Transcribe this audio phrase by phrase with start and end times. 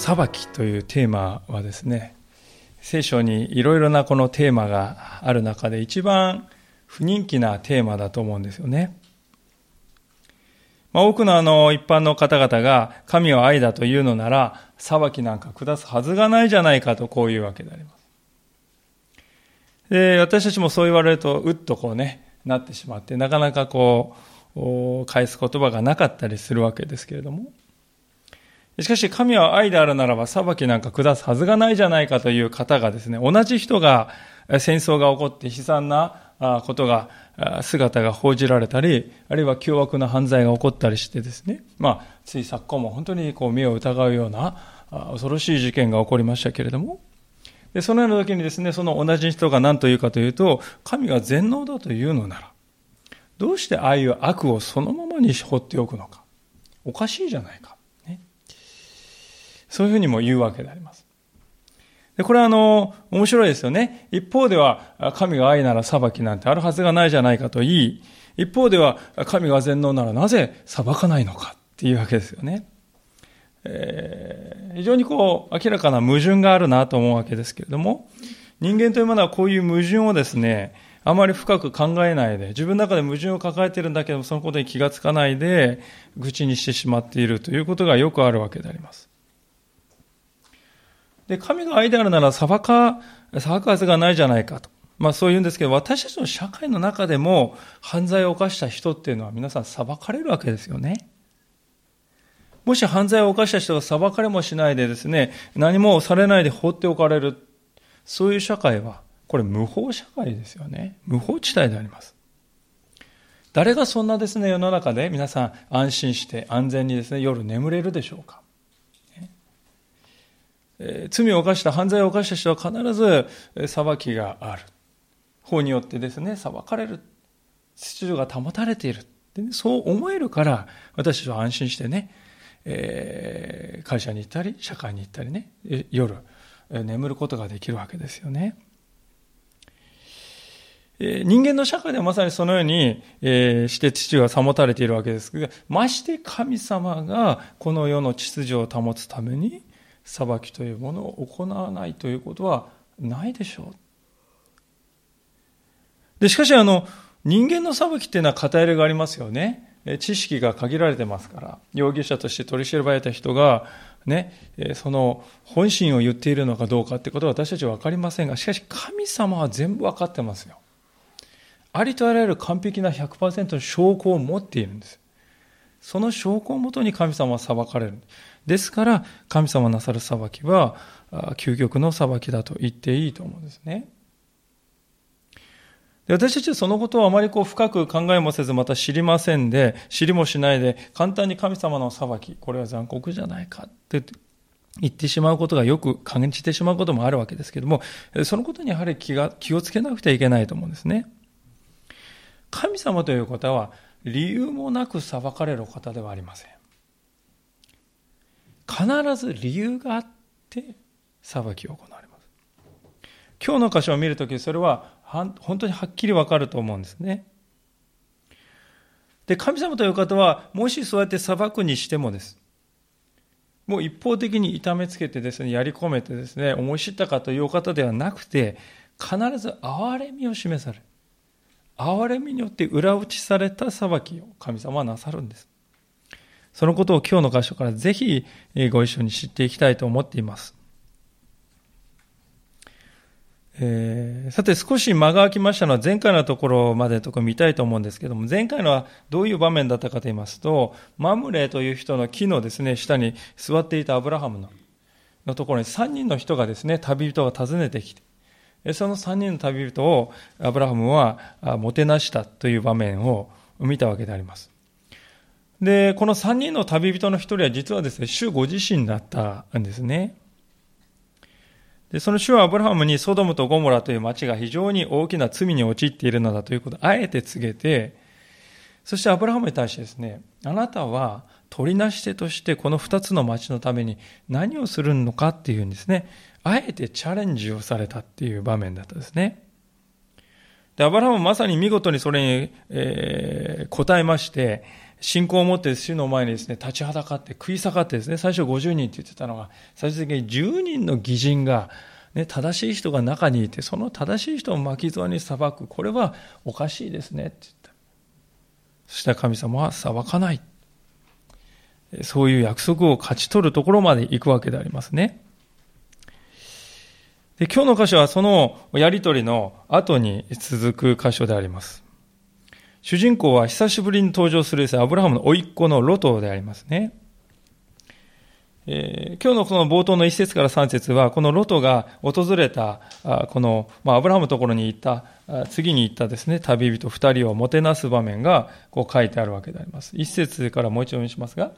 [0.00, 2.16] 裁きというテーマはですね、
[2.80, 6.48] 聖書にいろいろなこのテーマがある中で一番
[6.86, 8.96] 不人気なテーマだと思うんですよね。
[10.94, 18.06] まあ、多くのあの一般の方々が神は愛だというのなら裁きなんか下すはずがないじゃないかとこういうわけであります。
[19.90, 24.16] で、私たちもそう言われるとうっとこうね、なってしまってなかなかこ
[24.56, 27.52] う返す言葉がなかったりするわけですけれども。
[28.78, 34.08] しかし神は愛であるならば裁きなんか下すはずがないじゃないかという方がですね、同じ人が
[34.58, 36.32] 戦争が起こって悲惨な
[36.66, 37.10] ことが、
[37.62, 44.56] 姿が報じられたり、あるいは凶悪な犯罪が起こったりしてですね、まあ、つい昨今も本当にこう目を疑うような
[44.90, 47.00] 恐ろしい事件が起こりましたけれども、
[47.74, 52.52] でそのような時にですね、その同じ人が何と言うかというと、神が全能だというのなら、
[53.38, 56.24] どうしてああいう悪をそのままに放っておくのか。
[56.84, 57.76] おかしいじゃないか。
[59.70, 61.06] そういうふうにも言うわけであります。
[62.16, 64.08] で、これはあの、面白いですよね。
[64.10, 68.02] 一方では、神が愛なら裁きなんてあるはずがないじゃないかと言い、
[68.36, 72.66] 一方では、神が全能ならなぜ裁かないのかっていうわけですよね。
[73.64, 78.08] えー、非常にこう、明らかな矛盾があるなと思うわけですけれども、
[78.60, 85.80] 人間というものはこういう矛盾をですね、あまり深く考えないで、自分の中で矛盾を抱えているんだけども、そのことに気がつかないで、
[86.16, 89.09] 愚痴にしてしまっているということがよくあるわけであります。
[91.30, 93.00] で、神が愛であるなら裁か、
[93.38, 94.68] 裁かずがないじゃないかと。
[94.98, 101.08] まあそう言うんですけど、私たちの社会の中でも犯罪を犯した人っていうのは皆さん裁かれるわけですよね。
[102.64, 107.36] もし犯罪を犯した人が裁かれもしないでですね、何もされないで放っておかれる。
[108.04, 110.98] そういう社会は、これ無法社会ですよね。
[111.06, 112.16] 無法地帯であります。
[113.52, 118.39] 誰がそんなですね、世の中で皆さん安心して安全にですね、夜眠れるでしょうか
[121.10, 123.26] 罪を犯した、犯罪を犯した人は必ず
[123.68, 124.62] 裁きがある。
[125.42, 127.00] 法によってですね、裁かれる。
[127.76, 129.06] 秩序が保たれている。
[129.34, 132.14] でね、そう思えるから、私たちは安心してね、
[132.64, 135.50] えー、会社に行ったり、社会に行ったりね、
[135.90, 136.16] 夜、
[136.70, 138.56] 眠ることができるわけですよね。
[140.98, 143.02] 人間の社会ではまさにそのように、
[143.68, 149.62] して秩序が保たれているわけですが、まして神様がこの世の秩序を保つために、
[150.10, 152.66] 裁きというものを行わないということは
[152.98, 153.74] ないでしょう。
[156.18, 156.88] で、しかしあの、
[157.24, 159.76] 人間の裁きっていうのは偏りがありますよね。
[160.00, 163.66] 知識が限られてますから、容疑者として取り調べた人が、
[164.04, 164.32] ね、
[164.74, 170.58] その本心を言っているのかどうかってことは私たちは分かりませんが、しかし神様は全部分かってますよ。
[171.72, 174.98] ありとあらゆる完璧な100%の証拠を持っているんです。
[175.80, 177.98] その証拠をもとに神様は裁かれる。
[178.46, 180.76] ですから、神様なさる裁きは、
[181.36, 183.88] 究極の裁きだと言っていいと思うんですね。
[186.08, 194.02] 私たちはそのことをあまりこう深く考えもせず、また知りませんで、知りもしないで、簡単に神様の裁き、これは残酷じゃないかって
[194.80, 197.80] 言ってしまうことがよく感じてしまうこともあるわけですけども、
[198.24, 201.06] そのことにやはり気が気をつけなくてはいけないと思うんですね。
[202.50, 203.70] 神様という方は、
[204.02, 206.50] 理由もなく裁かれる方ではありません。
[208.70, 210.06] 必ず理由があっ
[210.48, 210.76] て
[211.22, 212.28] 裁きを行われます。
[213.44, 217.26] 今日の箇所を見るとき、それは本当にはっきりわかると思うんですね。
[219.26, 222.38] で、神様という方は、もしそうやって裁くにしてもです。
[223.66, 228.56] もう一方的に痛めつけてですね、やり込めてですね、思い知ったかというお方ではなくて、
[228.98, 230.84] 必ず憐れみを示される。
[231.76, 235.49] 憐れみによって裏打ちされた裁きを神様はなさるんです。
[236.52, 238.24] そのことを今日の箇所からぜひ
[238.70, 240.54] ご一緒に知っていきたいと思っています。
[243.62, 254.50] えー、さて少し間が空きましたのは前回のところまでとか見たいと思うんですけども、前回のはどういう場面だったかと言いますと、マムレという人の木のですね、下に座っていたアブラハムの
[255.26, 261.18] のところに3人の人がですね、旅人が訪ねてきて、その3人の旅人をアブラハムは
[261.58, 264.50] もてなしたという場面を見たわけであります。
[265.60, 270.16] で、この3人の旅人の1人は実はですね、主ご自身だったんですね。
[271.92, 277.98] で、その主はアブラハムにソドムとゴモラという町が非常に大きな罪に陥っているのだということをあえて告げて、
[278.84, 283.98] そしてアブラハムに対してですね、あなたは取りなし手としてこの2つの町のために
[284.28, 286.08] 何をするのかっていうんですね、
[286.42, 289.42] あえてチャレンジをされたっていう場面だったんですね。
[290.76, 294.64] で、アブラハムはまさに見事にそれに、えー、答えまして、
[295.00, 301.70] 信仰を持って主の前にですね、立ちはだかって食い下がってですね、最初50人って言ってたのが、最終的に10人の義人が、
[302.14, 305.66] ね、正しい人が中にいて、その正しい人を巻き添えに裁く。
[305.66, 306.14] これは
[306.44, 307.70] おかしいですねって言った。
[308.86, 310.40] そしたら神様は裁かない。
[312.02, 315.24] そういう約束を勝ち取るところまで行くわけでありますね。
[317.38, 321.89] で今日の箇所はそのやりとりの後に続く箇所であります。
[322.82, 326.92] 主人公は久しぶりに登場するアブラハムの甥っ子のロトでありますね。
[328.66, 339.96] えー、今日のこの冒頭の一節から三節は、このロトが訪れた、あこの、まあ、アブラハムのところに行った、あ次に行ったですね、旅人二人をもてなす場面が、こう書いてあるわけであります。
[339.96, 341.52] 一節からもう一度読みしますが、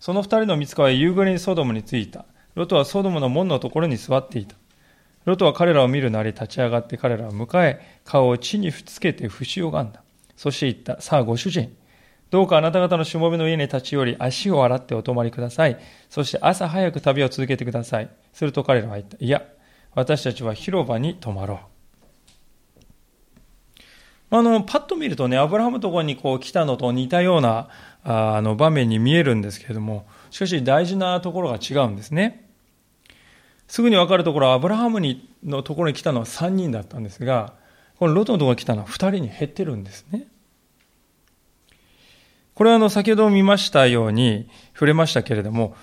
[0.00, 2.24] その二人の見つかは夕暮れにソドムに着いた。
[2.54, 4.56] ロトはソドムの門のところに座っていた。
[5.26, 10.02] ロトは彼らを見るなり立ち上がって彼らを迎え、顔を地にふつけて節をがんだ。
[10.38, 11.02] そして言った。
[11.02, 11.76] さあ、ご主人。
[12.30, 15.76] どうかあなた方のしもべの家に立ち寄り、足を洗ってお泊まりください。
[16.08, 18.10] そして朝早く旅を続けてください。
[18.32, 19.16] すると彼らは言った。
[19.18, 19.42] いや、
[19.96, 21.60] 私たちは広場に泊まろ
[24.30, 24.36] う。
[24.36, 27.68] あの、パッと見るとね、アブラハムところにこう来たのと似たような、
[28.04, 32.48] あの、場面に見えるんですけれども、しかし大事なところが違うんですね。
[33.66, 37.54] すぐに分かるところ、アブラハムにのところに来たのは3人だったんですが、
[37.98, 40.28] このロトのところに来たのは2人に減ってるんですね。
[42.54, 45.76] これはあの先ほど見ましたように触れましたけれども、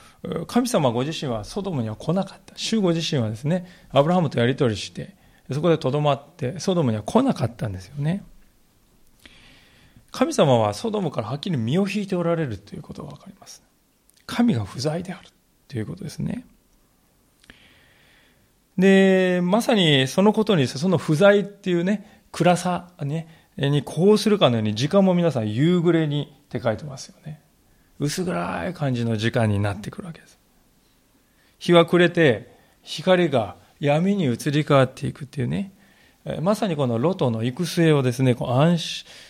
[0.47, 2.57] 神様ご自身はソドムには来なかった。
[2.57, 5.15] 主ご自身はですね、アブラハムとやり取りして、
[5.51, 8.23] そこでとどまって、ソドムには来なかったんですよね。
[10.11, 13.63] 神様はソドムからはっきり身を引いておられるということがわかります。
[14.25, 15.27] 神が不在である
[15.67, 16.45] ということですね。
[18.77, 23.27] で、まさにそのことに、その不在っていうね、暗さ、ね、
[23.57, 27.41] にこうするかのように、時間も皆さん夕暮れにって書いてますよね。
[27.99, 30.37] 薄暗い感じの時間になってくるわけです。
[31.59, 35.71] 日は暮れて、光が闇に移り変わっていくっていうね、
[36.41, 38.77] まさにこのロトの行く末をですね、こう暗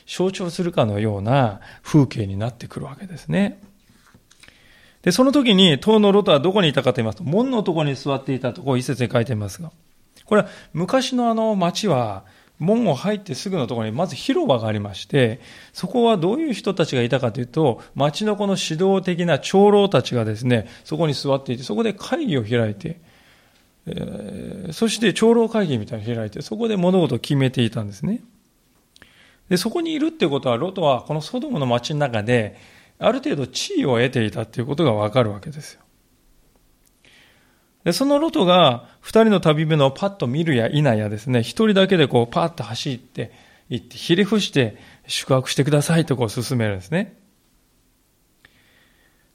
[0.08, 3.60] 象徴するかのような風景になってくるわけですね。
[5.06, 9.72] で、その時に、当のロトはどこにいたかと言いますと、門のところに座っていたところ、一節に書いていますが、
[10.25, 12.25] これは昔のあの町は、
[12.57, 15.42] 門を入ってすぐのところにまず広場がありまして、
[15.74, 23.00] そこはどういう人たちがいたかというと、町のこの指導的な長老たちがですね、そこに座っていて、そこで会議を開いて、
[23.86, 28.22] えー、そして長老会議みたいに開いて、そこで物事を決めていたんですね。
[29.50, 32.58] で、そこにいるってことは、ロトはこのソドムの町の中で、
[33.00, 35.82] ある程度地位を得ていたということがわかるわけですよ。
[37.84, 43.32] で、そのロトが二人の旅人をパッと見るや否やですね、一人だけでこうパッと走って
[43.70, 44.78] 行って、ひれ伏して
[45.08, 47.20] 宿泊してくださいとこう進めるんですね。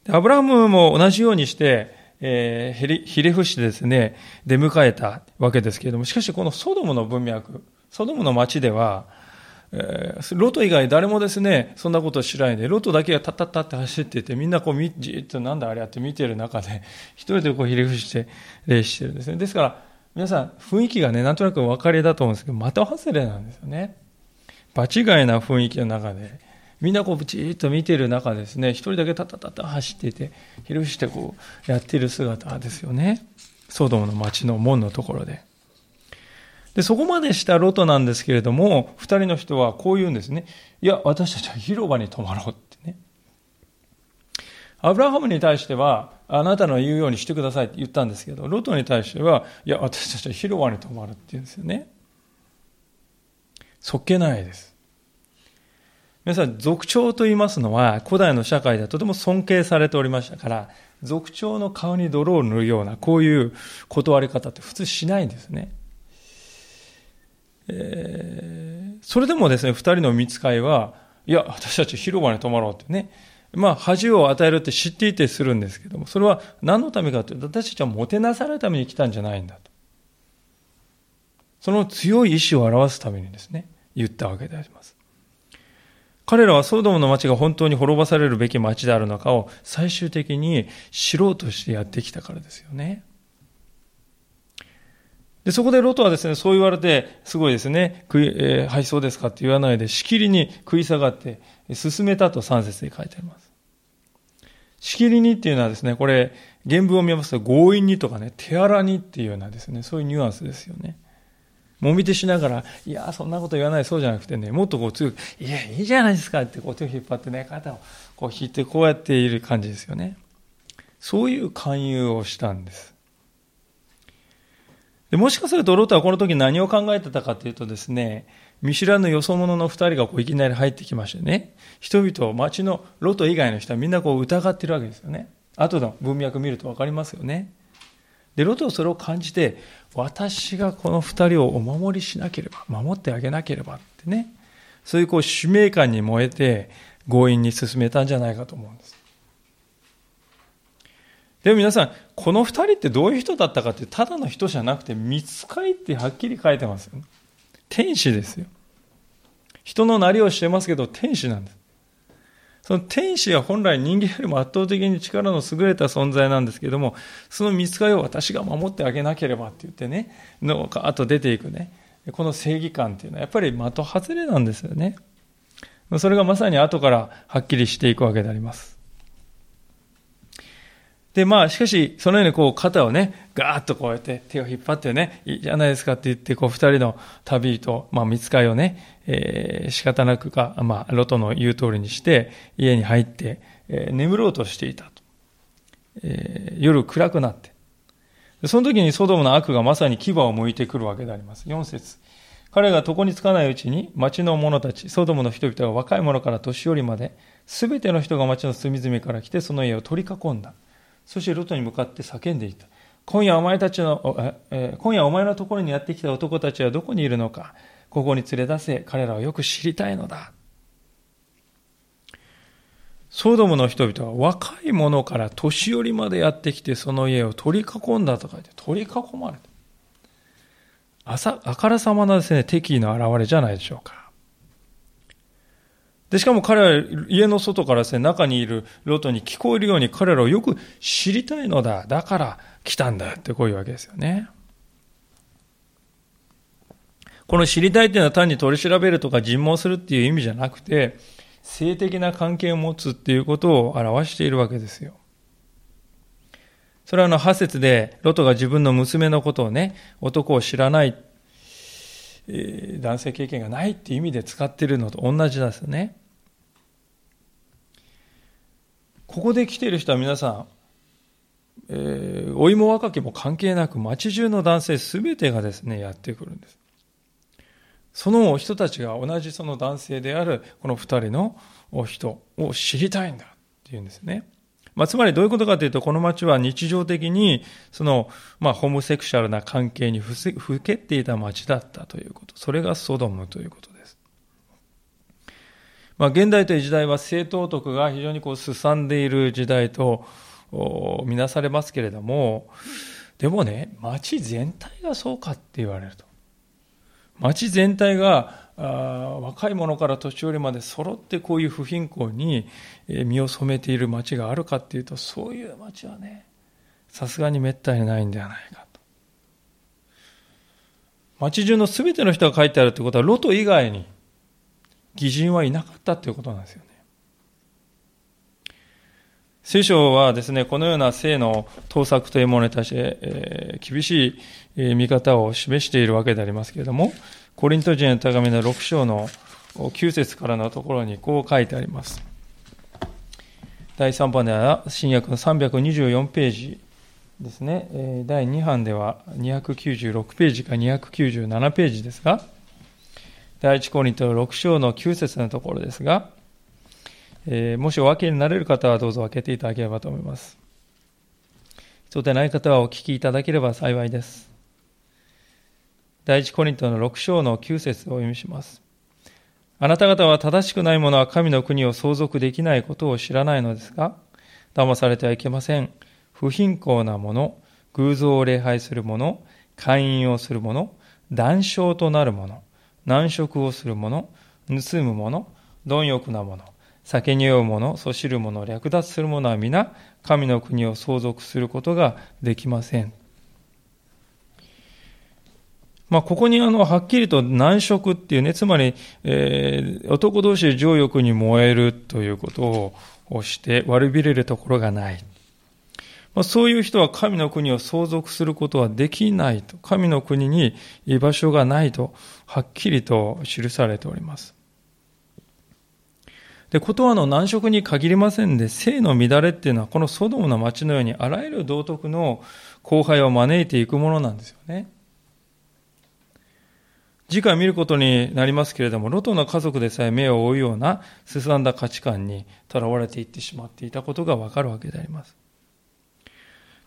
[0.05, 4.17] でアブラハムも同じようにして、えー、ひれ伏してですね、
[4.47, 9.07] 出迎えたわけですけれども、しかしこのソドムの文脈、ソドムの町では、
[9.73, 16.83] えー、ロト以外誰もですね、そんなことを知らないで、ロトだけがタッタッタって走っていて、みんなこう、じっとなんだあれやって見てる中で、
[17.15, 18.29] 一人でこうひれ伏して
[18.67, 19.37] 礼してるんですね。
[19.37, 19.83] ですから、
[20.15, 23.97] 皆さん、雰囲気がね、なんとなくお分かりだと思うんですけど、的外れなんですよね。
[24.75, 26.41] 場違いな雰囲気の中で、
[26.81, 30.33] みんなこう、じっと見てる中ですね、一人だけタッタッタッタ走っていて、
[30.65, 31.37] ひれ伏してこ
[31.69, 33.25] う、やってる姿ですよね。
[33.69, 35.50] ソドムの町の門のところで。
[36.75, 40.47] で、そこまでしたロトなんですけれども、二人の人はこう言うんですね。
[40.81, 42.97] いや、私たちは広場に泊まろうってね。
[44.81, 51.91] アブラハムに対しては、あなたの言うようにしてくださいって言ったんですけど、ロトに対しては、いや、私たちは広場に泊まるって言うんですよね。
[53.81, 54.77] そっけないです。
[56.25, 60.69] 皆さん、族長と言いますのは、古代の社会ではとても尊敬されておりましたから、
[61.03, 63.53] 族長の顔に泥を塗るような、こういう
[63.89, 65.73] 断り方って普通しないんですね。
[67.73, 70.95] え、それでもですね、二人の見つかいは、
[71.27, 73.11] いや、私たち広場に泊まろうってね、
[73.53, 79.71] まあ、恥を与えるって知っていてするんですけども、それは何のためかというと、私たちはもてなされるために来たんじゃないんだと。
[81.61, 84.97] その強い意志を表すためにですね、言ったわけであります。
[86.27, 93.03] 彼らはソドムの町が本当に滅ぼされるべき町であるのかを最終的に知ろうとしてやってきたからですよね。
[95.45, 101.41] で、そこでロトはですね、そう言われて、すごいですね、食い、えー、はい、そうですかって言わないで、しきりに食い下がって、
[101.73, 103.51] 進めたと3節で書いてあります。
[104.81, 106.33] しきりにっていうのはですね、これ、
[106.69, 110.99] 原文を見ますと、強引にとかね、手荒にっていうようなですね、そういうニュアンスですよね。
[111.81, 117.81] もみ手しながら、いや、そんなこと言わない、そうじゃなくてね、もっとこう強く、いや、いいじゃないですかってこう手を引っ張ってね、肩を
[118.17, 120.17] こう引いてこうやっている感じですよね。
[120.99, 122.95] そういう勧誘をしたんです。
[125.11, 128.27] でもしかするとロトはこの時何を考えてたかというとですね、
[128.63, 135.29] 見知らぬよそ者の二人がこういきなり入ってきましてね、人々を、町のロト以外の人はみんなこう疑ってるわけですよね。
[135.57, 137.53] 後の文脈見ると分かりますよね。
[138.37, 139.57] で、ロトはそれを感じて、
[139.95, 144.33] 私がこの二人をお守りしなければ、守ってあげなければってね、
[144.85, 146.71] そういうこう使命感に燃えて
[147.09, 149.00] 強引に進めたんじゃないかと思うんです。
[151.43, 157.05] でも皆さん、この二人ってどういう人だったかって、ただの人じゃなくて、見つかいってはっきり書いてますよ、ね。
[157.69, 158.47] 天使ですよ。
[159.65, 161.61] 人のなりをしてますけど、天使なんです。
[162.63, 166.95] その天使は本来人間よりも圧倒的に力の優れた存在なんですけども、
[167.31, 171.73] その見つかりを私が守ってあげなければって言ってね、のあと出ていくね、
[172.13, 174.97] この正義感っていうのはやっぱり的外れなんですよね。
[175.99, 178.80] それがまさに後からはっきりしていくわけであります。
[181.15, 195.03] で、まあ、しかし、そのようにこう、肩をね、ガーッとこうやって手を引っ張ってね、いいじゃないですかって言って、こう、二人の旅と、まあ、見つかいをね、えー、仕方なくか、まあ、ロトの言う通りにして、家に入って、えー、眠ろうとしていたと。
[196.05, 197.53] えー、夜暗くなって。
[198.47, 201.49] その時にソドムの悪がまさに牙を向いてくるわけであります。
[201.49, 201.99] 4節
[202.53, 210.55] 彼が床につかないうちに、町の者たち、ソドムの人々が若い者から年寄りまで、すべての人が町の隅々から来て、その家を取り囲んだ。
[211.11, 212.69] そしてロトに向かって叫んでいた。
[213.05, 217.53] 今夜お前たちの、え今夜お前のところにやってきた男たちはどこにいるのか、
[217.89, 220.31] ここに連れ出せ、彼らはよく知りたいのだ。
[223.09, 229.51] ソードムの人々は若い者から年寄りまでやってきてその家を取り囲んだと書いて、取り囲まれた。
[231.05, 234.00] あからさまなですね、敵意の表れじゃないでしょうか。
[236.11, 241.87] で、しかも彼は家の外からですね、中にいるロトに聞こえるように彼らをよく知りたいのだ。
[241.87, 244.29] だから来たんだってこういうわけですよね。
[247.29, 250.99] この知りたいっていうのは単に取り調べるとか尋問するっていう意味じゃなくて、
[251.43, 254.95] 性的な関係を持つっていうことを表しているわけですよ。
[256.85, 260.97] それはあの、派説で、ロトが自分の娘のことをね、男を知らない、
[262.27, 266.00] えー、男性経験がないっていう意味で使ってるのと同じなんですよね。
[269.11, 270.47] ここで来ている人は皆さん、
[271.69, 276.61] えー、老いも若きも関係なく町中の男性すべてがですね、やってくるんです。
[277.93, 281.37] その人たちが同じその男性であるこの二人の
[281.87, 283.29] 人を知りたいんだっ
[283.65, 284.31] ていうんですね。
[284.77, 292.37] まあ、つまりどういうことかというと、この町は日常的に、その、まあ、ホモセクシャルな関係にふけっていた町だったということ。
[292.37, 293.70] それがソドムということ。
[296.01, 300.07] まあ、現代という時代は性道徳が非常にこう、すさんでいる時代と、
[301.05, 302.49] みなされますけれども、
[303.19, 306.07] でもね、町全体がそうかって言われると。
[307.19, 312.49] 町全体が若い者から年寄りまで揃ってこういう不貧困に
[312.89, 316.25] 身を染めている町があるかっていうとそういう町はね
[316.89, 318.81] さすがにめったにないんではないかと
[321.19, 323.87] 町中の全ての人が書いてあるってことはロト以外に
[325.01, 326.71] 義人はいなかったということなんですよね。
[329.43, 334.21] 聖書はですね、このような性の盗作というものに対して、えー、厳し
[334.57, 336.93] い見方を示しているわけでありますけれども、
[337.35, 339.09] コリント人への手紙の6章の
[339.55, 342.03] 9節からのところにこう書いてあります。
[343.77, 346.61] 第3版では新約の324ページ
[347.21, 348.05] ですね。
[348.07, 352.23] 第2版では296ページか297ページですが、
[353.41, 356.11] 第一コリントの6章の9節のところですが、
[357.27, 360.39] えー、もしお分けになれる方はどうぞ分けていただければと思います。
[361.89, 364.31] そうでない方はお聞きいただければ幸いです。
[366.05, 368.63] 第一コリントの6章の9節をお読みします。
[369.59, 373.97] あなた方は正しくない者は神の国を相続できないことを知らないのですが、
[374.55, 375.71] 騙されてはいけません。
[376.13, 377.39] 不貧困な者、
[377.73, 379.23] 偶像を礼拝する者、
[379.57, 380.75] 会員をする者、
[381.11, 382.43] 断傷となる者、
[382.87, 384.09] 難食をする者、
[384.49, 385.27] 盗む者、
[385.67, 386.45] 貪欲な者、
[386.85, 392.93] 酒に酔う者、そしる者、略奪する者は皆、神の国を相続することができません。
[395.91, 402.73] まあ、ここにあの、はっきりと難色っていうね、つまり、えー、男同士で情欲に燃えるということ
[403.11, 405.05] をして悪びれるところがない。
[406.15, 410.55] まあ、そういう人は神の国を相続することはできないと、神の国に
[410.87, 411.93] 居場所がないと、
[412.31, 414.37] はっきりと記されております。
[416.51, 422.23] で、ことはの難色に限りませんで、性の乱れっていうのは、このソドムの町のように、あらゆる道徳の
[422.63, 424.71] 後輩を招いていくものなんですよね。
[427.09, 435.17] 次回見ることになりますけれども、ロトの家族でさえ目を追うようなすさんだ価値観にとらわれていってしまっていたことがわかるわけであります。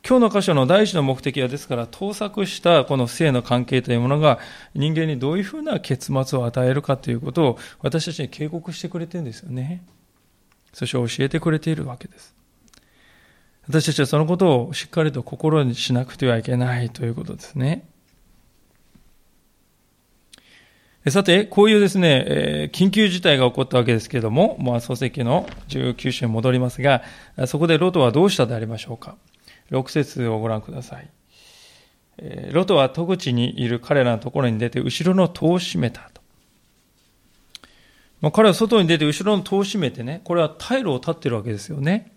[0.05, 4.37] 今日の箇所の第一の目的はですから、盗作したこの性の関係というものが
[4.75, 9.81] 人間にどういうふうな結末を与えるかということを私たちに警告してくれてるんですよね。
[10.73, 12.35] そして教えてくれているわけです。
[13.65, 17.85] 私たちはそのことをしっかりと心にしなくてはいけないということですね。
[21.07, 27.03] さて、こういうですね、え緊急事態が起こったわけですけれども、まあ、漱石の19章に戻りますが、
[27.45, 29.15] そこでロトはどうしたでありましょうか。
[29.73, 31.09] 6節をご覧ください。
[32.51, 36.21] ロトは戸口にいる彼らのところに出て、後ろの戸を閉めたと。
[38.21, 42.11] ま、彼は外に出て、後ろの戸を閉めてね、これは退路を立ってるわけですよね。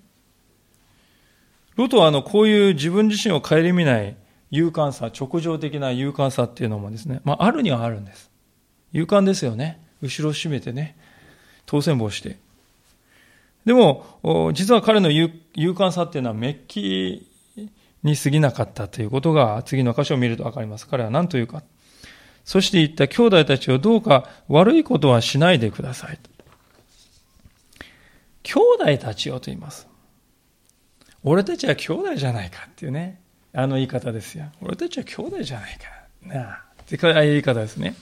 [1.76, 4.16] ロトはあの、こういう自分自身を顧みない
[4.50, 8.30] 勇敢さ、直情的な勇敢さっていうのもですね、まあ、あるにはあるんです。
[8.92, 9.80] 勇敢ですよね。
[10.02, 10.96] 後ろを締めてね、
[11.64, 12.36] 当選棒して。
[13.64, 17.25] でも、実は彼の勇敢さっていうのはメッキ
[18.06, 20.88] に過ぎなかったということが次の箇所を見るとわかります。
[20.88, 21.62] 彼は何というか。
[22.44, 26.18] そして言った兄弟たちをどうか悪いことはしないでください。
[28.44, 29.88] 兄弟たちをと言います。
[31.24, 33.20] 俺たちは兄弟じゃないかっていうね、
[33.52, 34.46] あの言い方ですよ。
[34.62, 35.80] 俺たちは兄弟じゃないか。
[36.22, 36.66] なあ。
[36.82, 37.96] って言い方ですね。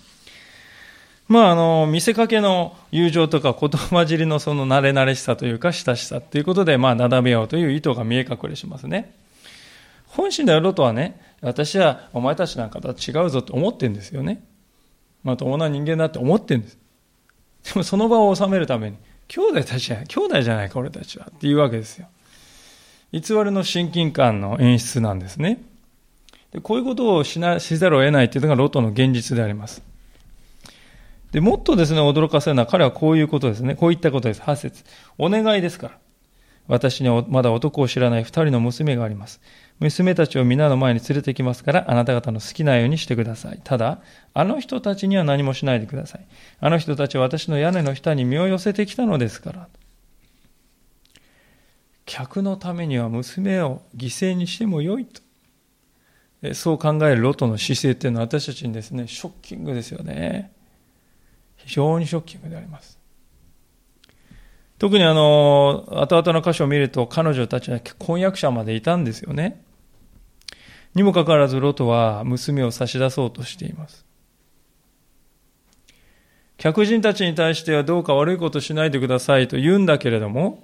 [1.26, 9.14] まあ、あの、見せかけの友情とか言葉尻のその慣れ慣れしさというか親しさということで、まあ、なだめようという意図が見え隠れしますね。
[10.16, 14.44] 本心であろとはね、私はお前たちなんかとは違うぞと思ってるんですよね。
[15.22, 16.78] まあ、友な人間だって思ってるんです。
[17.64, 18.96] でもその場を収めるために、
[19.28, 22.08] 兄弟たちは、兄弟じゃないか俺たちはっていうわけですよ。
[23.12, 25.62] 偽りの親近感の演出なんですね。
[26.52, 29.82] でこういうことをしなしざるを得ないというのがロトの現実であります。
[31.32, 33.74] で、もっとですね、驚かせるのは彼はこういうことですね。
[33.74, 34.42] こういったことです。
[34.42, 34.84] 8節
[35.18, 35.98] お願いですから。
[36.66, 39.40] 私にはまだ男を知らない二人の娘があります。
[39.80, 43.60] 娘たちを皆の前に連れてきますから、あなた方の好きなようにしてください。
[43.64, 44.00] ただ、
[44.32, 46.26] あの人たちには何もしないでください。
[46.60, 49.68] あの人たちは私の屋根の下に身を寄せてきたのですから。
[52.06, 55.22] 客のためには娘を犠牲にしてもよいと。
[56.54, 60.52] そう考えるロトの姿勢っていうのは私たちにですね、ショッキングですよね。
[61.56, 62.98] 非常にショッキングであります。
[64.84, 69.64] 特にあの、後々の箇所を見ると彼女たちは婚約者までいたんですよね。
[70.94, 74.04] にもかかわらずロトは娘を差し出そうとしています。
[76.58, 80.62] 客人たちに対してはどうか悪いことしないでくださいと言うんだけれども、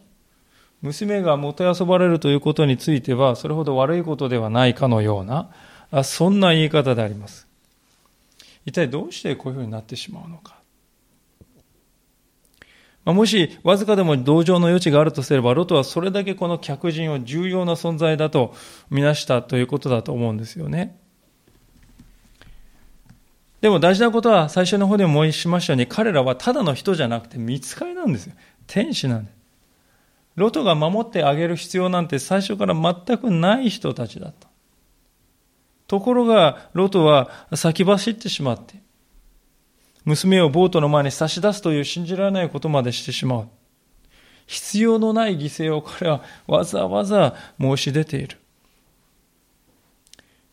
[0.83, 5.49] 娘がもてあそばれるということについては、それほど悪いことではないかのような、
[6.05, 7.49] そんな言い方であります。
[8.67, 10.60] 一体どうしてこういうふうになってしまうのか。
[13.05, 18.55] もしわずかでも同情の余地があるとすれば、ロトはそれだけこの客人を重要な存在だと
[18.91, 20.99] みなしたということだと思うんですよね。
[23.61, 28.35] でも大事なことは最初の方でも申しましたように、彼らはただの人じゃなくて見つかりなんですよ。
[28.67, 29.35] 天使なんです。
[30.37, 34.49] ロトが守ってあげる必要なんて最初から全くない人たちだった。
[35.87, 38.77] ところが、ロトは先走ってしまって、
[40.05, 43.49] 娘をボートの前に差し出すという信じられないことまでしてしまう。
[44.47, 48.37] 必要のない犠牲を彼はわざわざ申し出ている。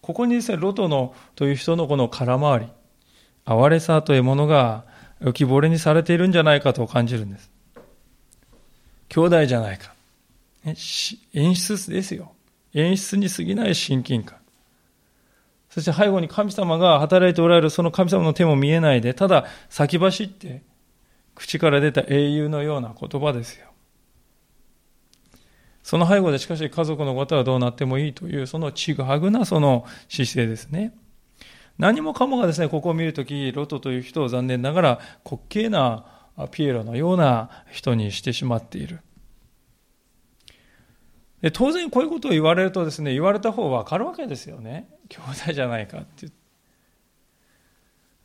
[0.01, 2.67] ここにですね、ロトのという人のこの空回り、
[3.45, 4.85] 哀れさというものが
[5.21, 7.49] 浮き彫りにされているんじゃないかと感じるんです。
[9.09, 9.93] 兄弟じゃないか。
[11.33, 12.33] 演出ですよ。
[12.73, 14.37] 演出に過ぎない親近感。
[15.77, 20.63] そして背後に神様が働いておられるその神様の手も見えないで、ただ先走って
[21.35, 23.67] 口から出た英雄のような言葉ですよ。
[25.83, 30.95] その背後でしかし家族のことはどうなってもいいという、そのちぐはぐなその姿勢ですね。
[31.77, 36.05] 何もかもがですね、ここを見るとき、ロトという人を残念ながら滑稽な
[36.49, 39.01] ピエロのような人にしてしまっている。
[41.41, 44.89] で当然こういうことを言われるとですね、言われた方分かるわけですよね。
[45.09, 46.27] 兄弟じゃないかって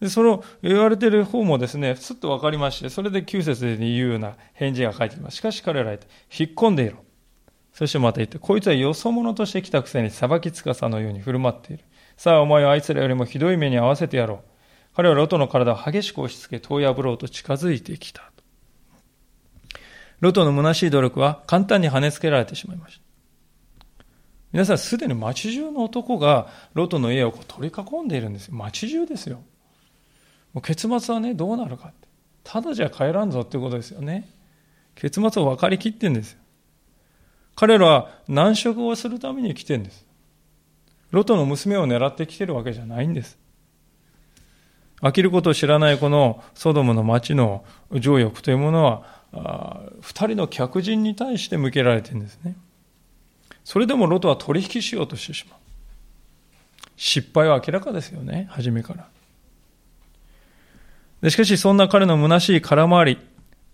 [0.01, 5.37] でその言われてる方もですね、すっと分かりまして、それで9節で言うような返事が書いてきます。
[5.37, 6.96] しかし彼らは引っ込んでいろ。
[7.72, 11.85] そしてまた言って、こいつはよそ者として来たくせに裁きつかさのように振る舞っている。
[12.16, 14.38] さあお前はあいつらよりもひどい目に遭わせてやろう。
[14.96, 18.31] 彼はロトの体を激しく押し付け、遠破ろうと近づいてきた。
[20.22, 23.02] ロトの虚しい努力は簡単に跳ねつけられてしまいました。
[24.52, 28.54] 皆さんすでに町中の男がロトの家を取り囲んでいるんですよ。
[28.54, 29.42] 町中ですよ。
[30.52, 32.06] もう結末はね、どうなるかって。
[32.44, 34.28] ただじゃ帰らんぞっていうことですよね。
[34.94, 36.38] 結末を分かりきってんですよ。
[37.56, 40.06] 彼らは難色をするために来てんです。
[41.11, 43.38] ロトの娘を狙ってきてるわけじゃないんです。
[45.00, 47.64] 飽きることを知らないこのソドムの町の
[47.98, 52.56] 情欲というものは、二人の客人に対して向けられてるんですね。
[53.64, 55.58] それでもロトは取引しようとしてしまう。
[56.96, 59.08] 失敗は明らかですよね、初めから。
[61.22, 63.16] でしかし、そんな彼の虚しい空回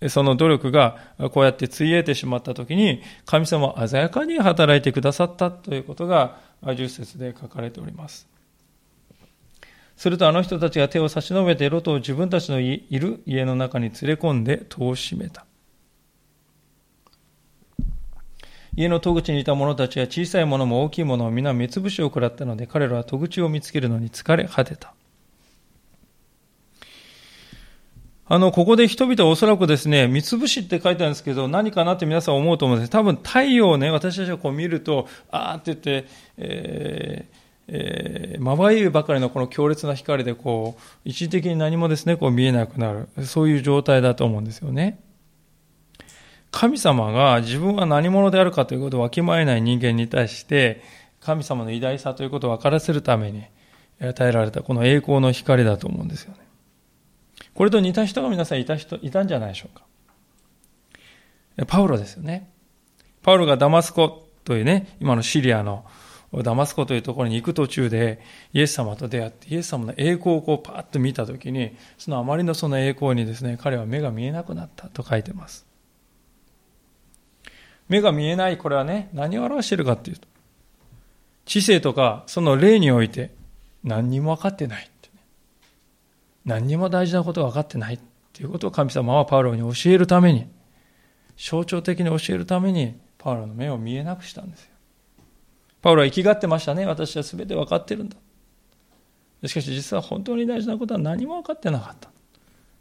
[0.01, 0.97] り、その努力が
[1.31, 6.39] こうやってついえてしまったときに、神様は鮮やかに働いてくださったということが、
[6.77, 8.27] 十節で書かれております。
[9.97, 15.45] するとあの人たちが手を差し伸べてロトを自分たちのいる家の中に連れ込んで戸を閉めた。
[18.75, 24.93] 家の戸口にいた者たちは小さいものも大きいものも皆目つぶしを食らったので彼らは戸口を見つけるのに疲れ果てた。
[28.31, 32.91] あの、ここで人々はおそらくですね、三つ星って書いてあるんですけど、何かなって皆さん思うと思うんです。
[32.91, 43.25] 多分太陽をね、私たちがこう見ると、あーって言って、えーえー、まばゆいばかりのこの強烈な光でこう、一時的に何もですね、こう見えなくなる。
[43.25, 44.99] そういう状態だと思うんですよね。
[46.51, 50.81] 神様が自分は何者であるかということをわきまえない人間に対して、
[51.21, 53.43] 神様の偉大さということを分からせるために
[54.01, 56.39] 与えられたこの栄光の光だと思うんですよね。
[57.53, 59.85] これと似た人が皆さんいた人、いたんじゃないでしょうか。
[61.67, 62.49] パウロですよね。
[63.21, 65.85] パウロがダマスコというね、今のシリアの
[66.31, 68.21] ダマスコというところに行く途中で
[68.53, 75.65] イエス様と出会ってイエス様の栄光をこうパーッと見たときにそのあまりのその栄光にですね彼は目が見えなくなったと書いてます
[77.89, 80.27] 目が見えないこれはね何を表しているかっていうと
[81.45, 83.33] 知性とかその霊において
[83.83, 84.89] 何にも分かってない
[86.49, 87.99] 何にも大事なことが分かってない
[88.33, 90.47] ということを神様はパウロに教えるために、
[91.37, 94.69] 象徴的に教えるために、パウロの目を見えなくしたんですよ。
[95.81, 96.87] パウロは生きがってましたね。
[96.87, 98.17] 私は全て分かってるんだ。
[99.47, 102.09] しかし実は本当に大事なことは何も分かってなかった。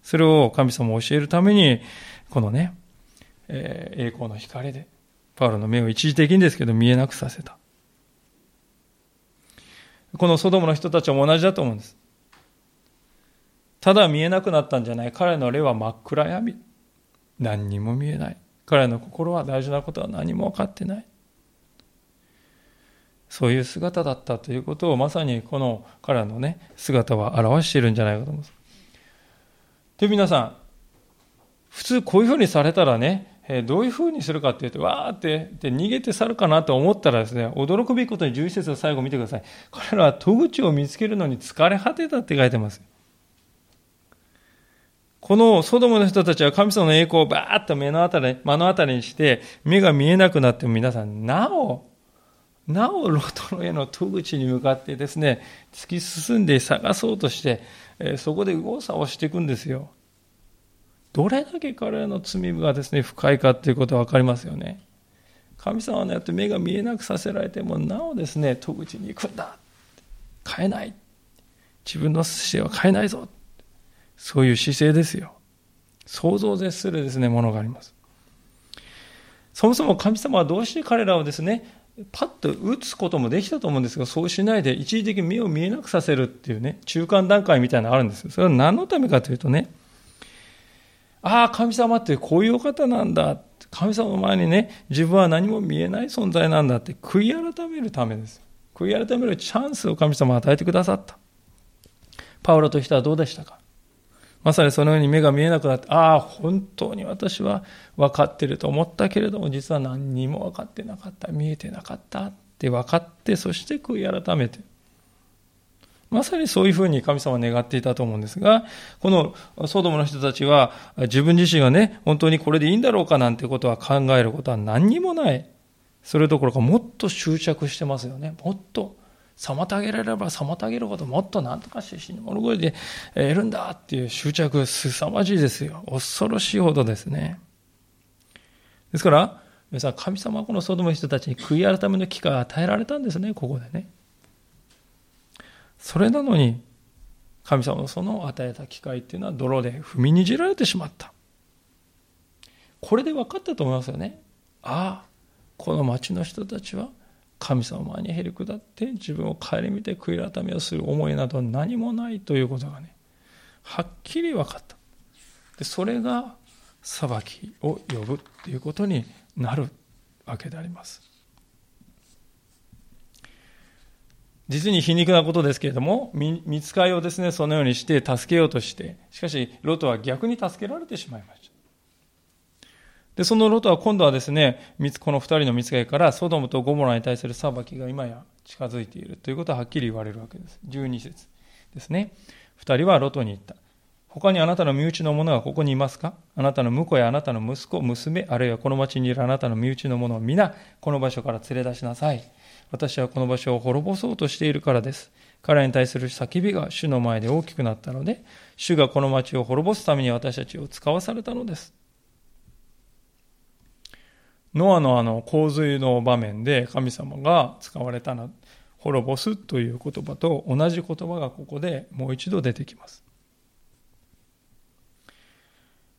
[0.03, 1.81] それを神様を教えるために、
[2.31, 2.75] このね、
[3.49, 4.87] えー、栄光の光で、
[5.39, 7.57] パウロの目を一時的にですけど見えなくさせた。
[10.17, 11.97] このソドムの人たちも同じだと思うんです。
[13.81, 15.13] ただ見えなくなったんじゃない。
[15.13, 16.57] 彼の霊は真っ暗闇。
[17.39, 18.37] 何にも見えない。
[18.67, 21.07] 彼の心は大事なことは何も分かってない。
[23.29, 28.53] そういう姿だったということをまさにこの彼のね、姿は表しているんじゃないかと思います。
[29.99, 30.57] で、皆さん、
[31.69, 39.43] 普通こういうふうにされたらね、えどういうふうにするかっていうと、わーってで逃げて去るかなと思ったらですね、驚くべきことに11節の最後見てください。
[39.71, 42.83] 彼らは戸口を見つけるのに疲れ果てたって書いてます。
[45.21, 51.87] このソドムの人たちは神様の栄光をバーッと目の当たり、目の当たりにして、目が見えなくなっても皆さん、なお、
[52.67, 55.41] なおロトの家の戸口に向かってですね、
[55.73, 57.63] 突き進んで探そうとして、
[57.99, 59.91] えそこで右往左往していくんですよ。
[61.19, 64.79] どれだけ彼らの罪がですね、深いかっていうことは分かりますよね。
[65.57, 69.57] 神様のやって目が見えなくさせられても、なおですね、戸口に行くんだ。
[70.49, 70.95] 変えない。
[71.85, 73.27] 自分の姿勢は変えないぞ。
[74.17, 75.33] そういう姿勢ですよ。
[76.07, 77.93] 想像を絶するですね、ものがあります。
[79.55, 88.31] そもそも神様はどうして彼らをですね、パッと打つこともできたと思うんですが、そうしないで一時的に目を見えなくさせるっていうね、中間段階みたいなのがあるんですよ。
[88.31, 89.69] それは何のためかというとね、
[91.23, 93.41] ああ、神様ってこういうお方なんだ。
[93.71, 98.41] 神様の前にね、自分は何も見えない存在なんだって悔い改めるためです。
[98.75, 101.19] 悔い改めるチャンスを神様は与えてくださった。
[102.43, 103.59] パウロとしてはどうでしたか？
[104.45, 107.65] まさにそのように目が見えなくなって、ああ、本当に私は
[107.97, 114.61] 分かってると思ったけれども、実は何にも分かってなかった、見えてなかったって分かって、そして悔い改めて。
[116.11, 118.65] まさにそういうふうに神様は願っていたと思うんですが、
[119.01, 119.35] この
[119.67, 125.49] ソドムの人たちは自分自身がね、本当にこれでいいんだろうかなんてことは考えることは何にもない。
[126.03, 128.35] それどころかもっと執着してますよね。
[128.43, 128.97] もっと
[129.37, 132.75] 妨げられれば妨げるほどもっと何とかして死に物声で
[133.15, 135.85] 得るんだっていう執着すさまじいですよ。
[135.89, 137.39] 恐ろしいほどですね。
[138.93, 143.91] ですから、皆さん、神様はこのソドムの人たちに悔い改めの機会を与えられたんですね、ここでね。
[145.79, 146.61] それなのに、
[147.45, 151.13] 神様のその与えた機会っていうのは泥で踏みにじられてしまった。
[152.81, 154.23] これで分かったと思いますよね。
[154.63, 155.09] ああ、
[155.57, 156.91] この町の人たちは
[157.39, 162.95] 神様にへり下って自分を顧みて悔い改めをする思いなど何もないということがね、
[163.63, 164.77] はっきり分かった。
[165.57, 166.37] でそれが
[166.83, 169.05] 裁きを呼ぶということに
[169.37, 169.69] なる
[170.27, 171.08] わけであります。
[174.49, 182.69] 実に皮肉なことですけれども、見つかいをですね、そのようにして助けようとして、しかし、ロトは逆に助けられてしまいました。
[183.17, 190.59] で、そのロトは今度はですね、この二人の見つかいからソドムとゴモラに対する裁きが今や近づいているということははっきり言われるわけです。
[190.69, 191.27] 12節
[191.75, 192.13] ですね。
[192.57, 193.55] 二人はロトに言った。
[194.07, 196.15] 他にあなたの身内の者がここにいますか？
[196.35, 202.23] あなたの婿やあなたの息子、娘、あるいはこの町にいるあなたの身内の者を皆、この場所から連れ出しなさい。
[202.71, 205.11] 私はこの場所を滅ぼそうとしているからです。
[205.43, 208.23] 彼に対する叫びが主の前で大きくなったので、
[208.57, 211.73] 主がこの町を滅ぼすために私たちを使わされたのです。
[214.55, 218.31] ノアのあの洪水の場面で神様が使われたの
[218.79, 223.05] 滅ぼすという言葉と同じ言葉がここでもう一度出てきます。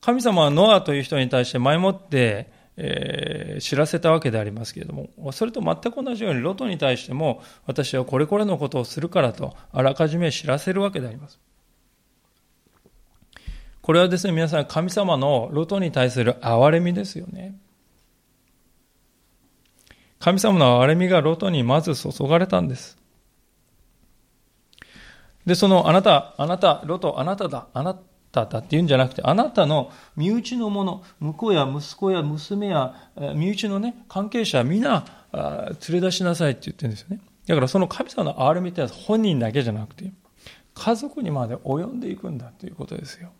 [0.00, 11.40] 神様はノアという人に対して前もってえー、知らせたわけでありますけれども、それと全く同じようにロトに対しても、私はこれこれのことをするからと、あらかじめ知らせるわけであります。
[13.82, 17.58] これはですね、皆さん、神様のロトに対する憐れみですよね。
[20.18, 22.98] 神様の憐れみがロトにまず注がれたんです。
[25.46, 32.94] で、そのあなた、あなた、ロト、あなただ、あなただっていうんじゃなくて、あなたの身内の者、婿や息子や娘や
[33.34, 37.20] 身内のね、関係者、皆、連れ出しなさいって言ってるんですよね。
[37.46, 40.12] だからその神様の憐れみってのは本人だけじゃなくて、
[40.74, 43.32] 家族にまで及んでいくんだということですよ。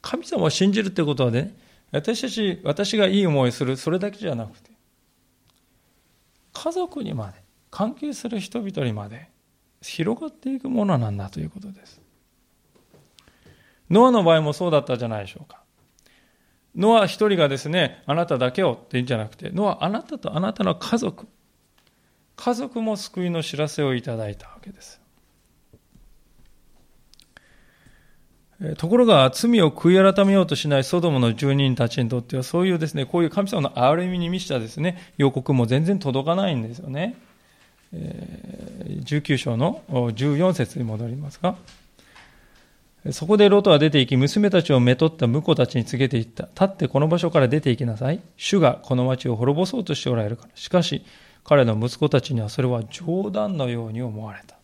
[0.00, 1.56] 神様を信じるってことはね、
[1.90, 4.70] 私たち、私がいい思いする、それだけじゃなくて、
[6.52, 9.28] 家族にまで、関係する人々にまで
[9.82, 12.03] 広がっていくものなんだということです。
[13.90, 15.62] ノアの場合もそうだったじゃないでしょうか。
[16.76, 21.28] ノア一人がですね、あなただけをって言うんじゃなくて、ノアあなたとあなたの家族、
[22.36, 25.00] 家族も救いの知らせをいただいたわけです。
[28.78, 37.16] ところが罪を悔い改めようとしないソドムの住人たちにとってはそういうですね、こういう神様の憐れみに満ちたですね、予告も全然届かないんですよね。
[37.92, 41.56] 19章の14節に戻りますか。
[43.12, 46.44] そこでロトは出て行き、娘たちをめとった婿たちに告げていった。
[46.44, 48.20] 立ってこの場所から出て行きなさい。
[48.36, 50.50] 主がこの町を滅ぼそうとしておられるから。
[50.54, 51.04] しかし、
[51.44, 54.56] 彼の息子たちにはそれは冗談のように思われた。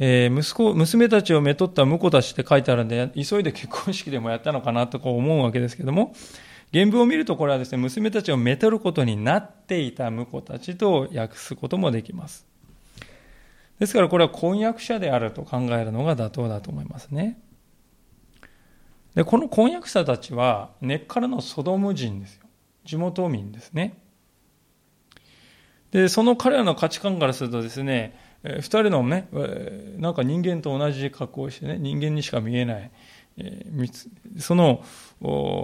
[0.00, 6.12] えー、息子、娘たちをめとった婿たちって書いてあるんで、急いで結婚式でもやったのかなとか思うわけですけども、
[6.72, 12.51] 原文を見るとこれはですね、娘たちをめとることになっていた婿たちと訳すこともできます。
[13.82, 17.40] ですからこれは婚約者であると考えるのが妥当だと思いますね。
[19.16, 22.44] で、この婚約者たちは根っからのソドム人ですよ。
[22.84, 23.98] 地元民ですね。
[25.90, 29.26] で、その彼らの価値観からするとですね、二人のね、
[29.98, 32.90] なんか人間と同じ格好をしてね、人間にしか見えない、
[34.38, 34.84] その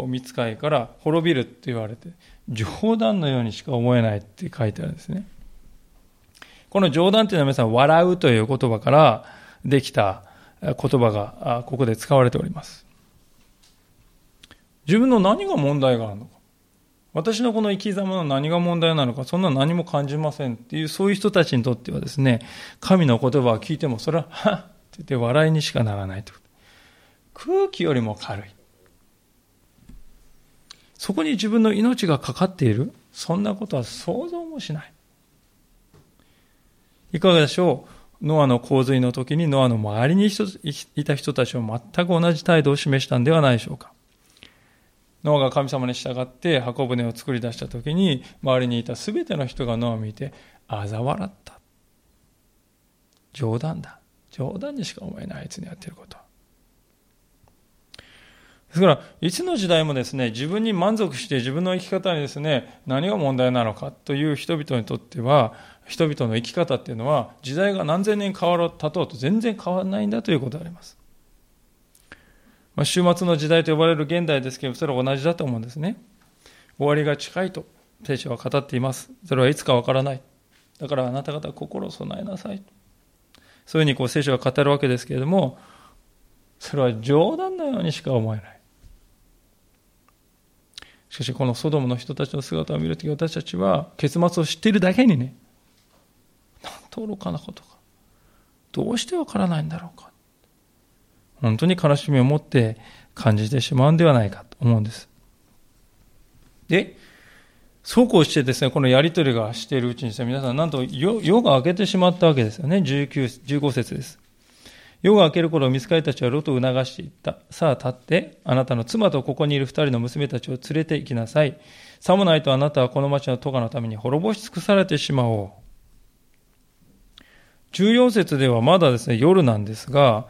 [0.09, 2.09] 見つかいから滅びるって言われて、
[2.49, 5.25] 冗談のようにしか思えないって書いてあるんですね。
[6.71, 9.25] この冗談というのは皆さん、笑うという言葉から
[9.65, 10.23] できた
[10.63, 12.87] 言葉がここで使われております。
[14.87, 16.39] 自分の何が問題があるのか。
[17.15, 22.41] 私のこの生き様の何が問題なのか、そんな何も感じませんっていう、そういう人たちにとってはですね、
[22.81, 26.33] 神の言葉を聞いても、それは、 はっって言って笑いにしかならないと。
[27.35, 28.45] 空気よりも軽い。
[30.95, 34.93] そこに自分の命がかかっている、そんなことは想像もしない。
[37.13, 37.87] いかがでしょ
[38.21, 38.27] う？
[38.27, 40.27] ノアの洪水の時にノアの周りに
[40.97, 43.93] いた人たちも全く同じ態度を示したんではないでしょうか。
[45.25, 50.33] ノアが神様に従って箱舟を作り出した時に周りにいた全ての人がノアを見て
[50.69, 51.59] 嘲笑った。
[53.33, 54.01] 冗談だ。
[54.31, 56.19] 冗談にしか思えないあいつにやってること。
[58.69, 65.55] ですから、いつの時代もですね、自分に満足して自分の生き方にですね、何が問題なのかという人々にとっては、
[65.87, 70.99] 人々の生き方っていうのは、時代が何千年変わろう、経とうと全然変わらないんだということであります。
[72.77, 75.97] まあ、終末の時代と呼ばれる現代ですけど、それは同じだと思うんですね。
[76.77, 77.67] 終わりが近いと
[78.05, 79.11] 聖書は語っています。
[79.25, 80.21] それはいつかわからない。
[80.79, 82.63] だからあなた方心を備えなさい。
[83.67, 85.59] そういうふうにこう聖書が語るわけですけれども、
[86.59, 88.58] それは冗談のようにしか思えない。
[91.11, 95.35] しかしこのソドムの人たちの姿を見るとき私たちは結末を知っているだけにね、
[96.63, 97.79] なんと愚かなことか。
[98.73, 100.11] どうしてわからないんだろうか。
[101.41, 102.77] 本当に悲しみを持って
[103.15, 105.09] 感じてしまうんではないかと思うんです。
[106.69, 106.97] で、
[107.83, 112.79] そうこうしてですね、このやりとりがしているうちにですね、皆さん、なんと夜が明けてしまったわけですよね。
[112.79, 113.09] 19、
[113.47, 114.19] 15節です。
[115.03, 117.39] 夜が明ける頃、見つかりたちはロトを促していった。
[117.51, 121.59] さあ立って、あなたの妻とここにいる二人の娘たちを連れて行きなさい。
[122.01, 127.23] さもないとあなたはこの町のトガのために滅ぼし尽くされてしまおう。
[127.73, 130.27] 14節ではまだですね、夜なんですが、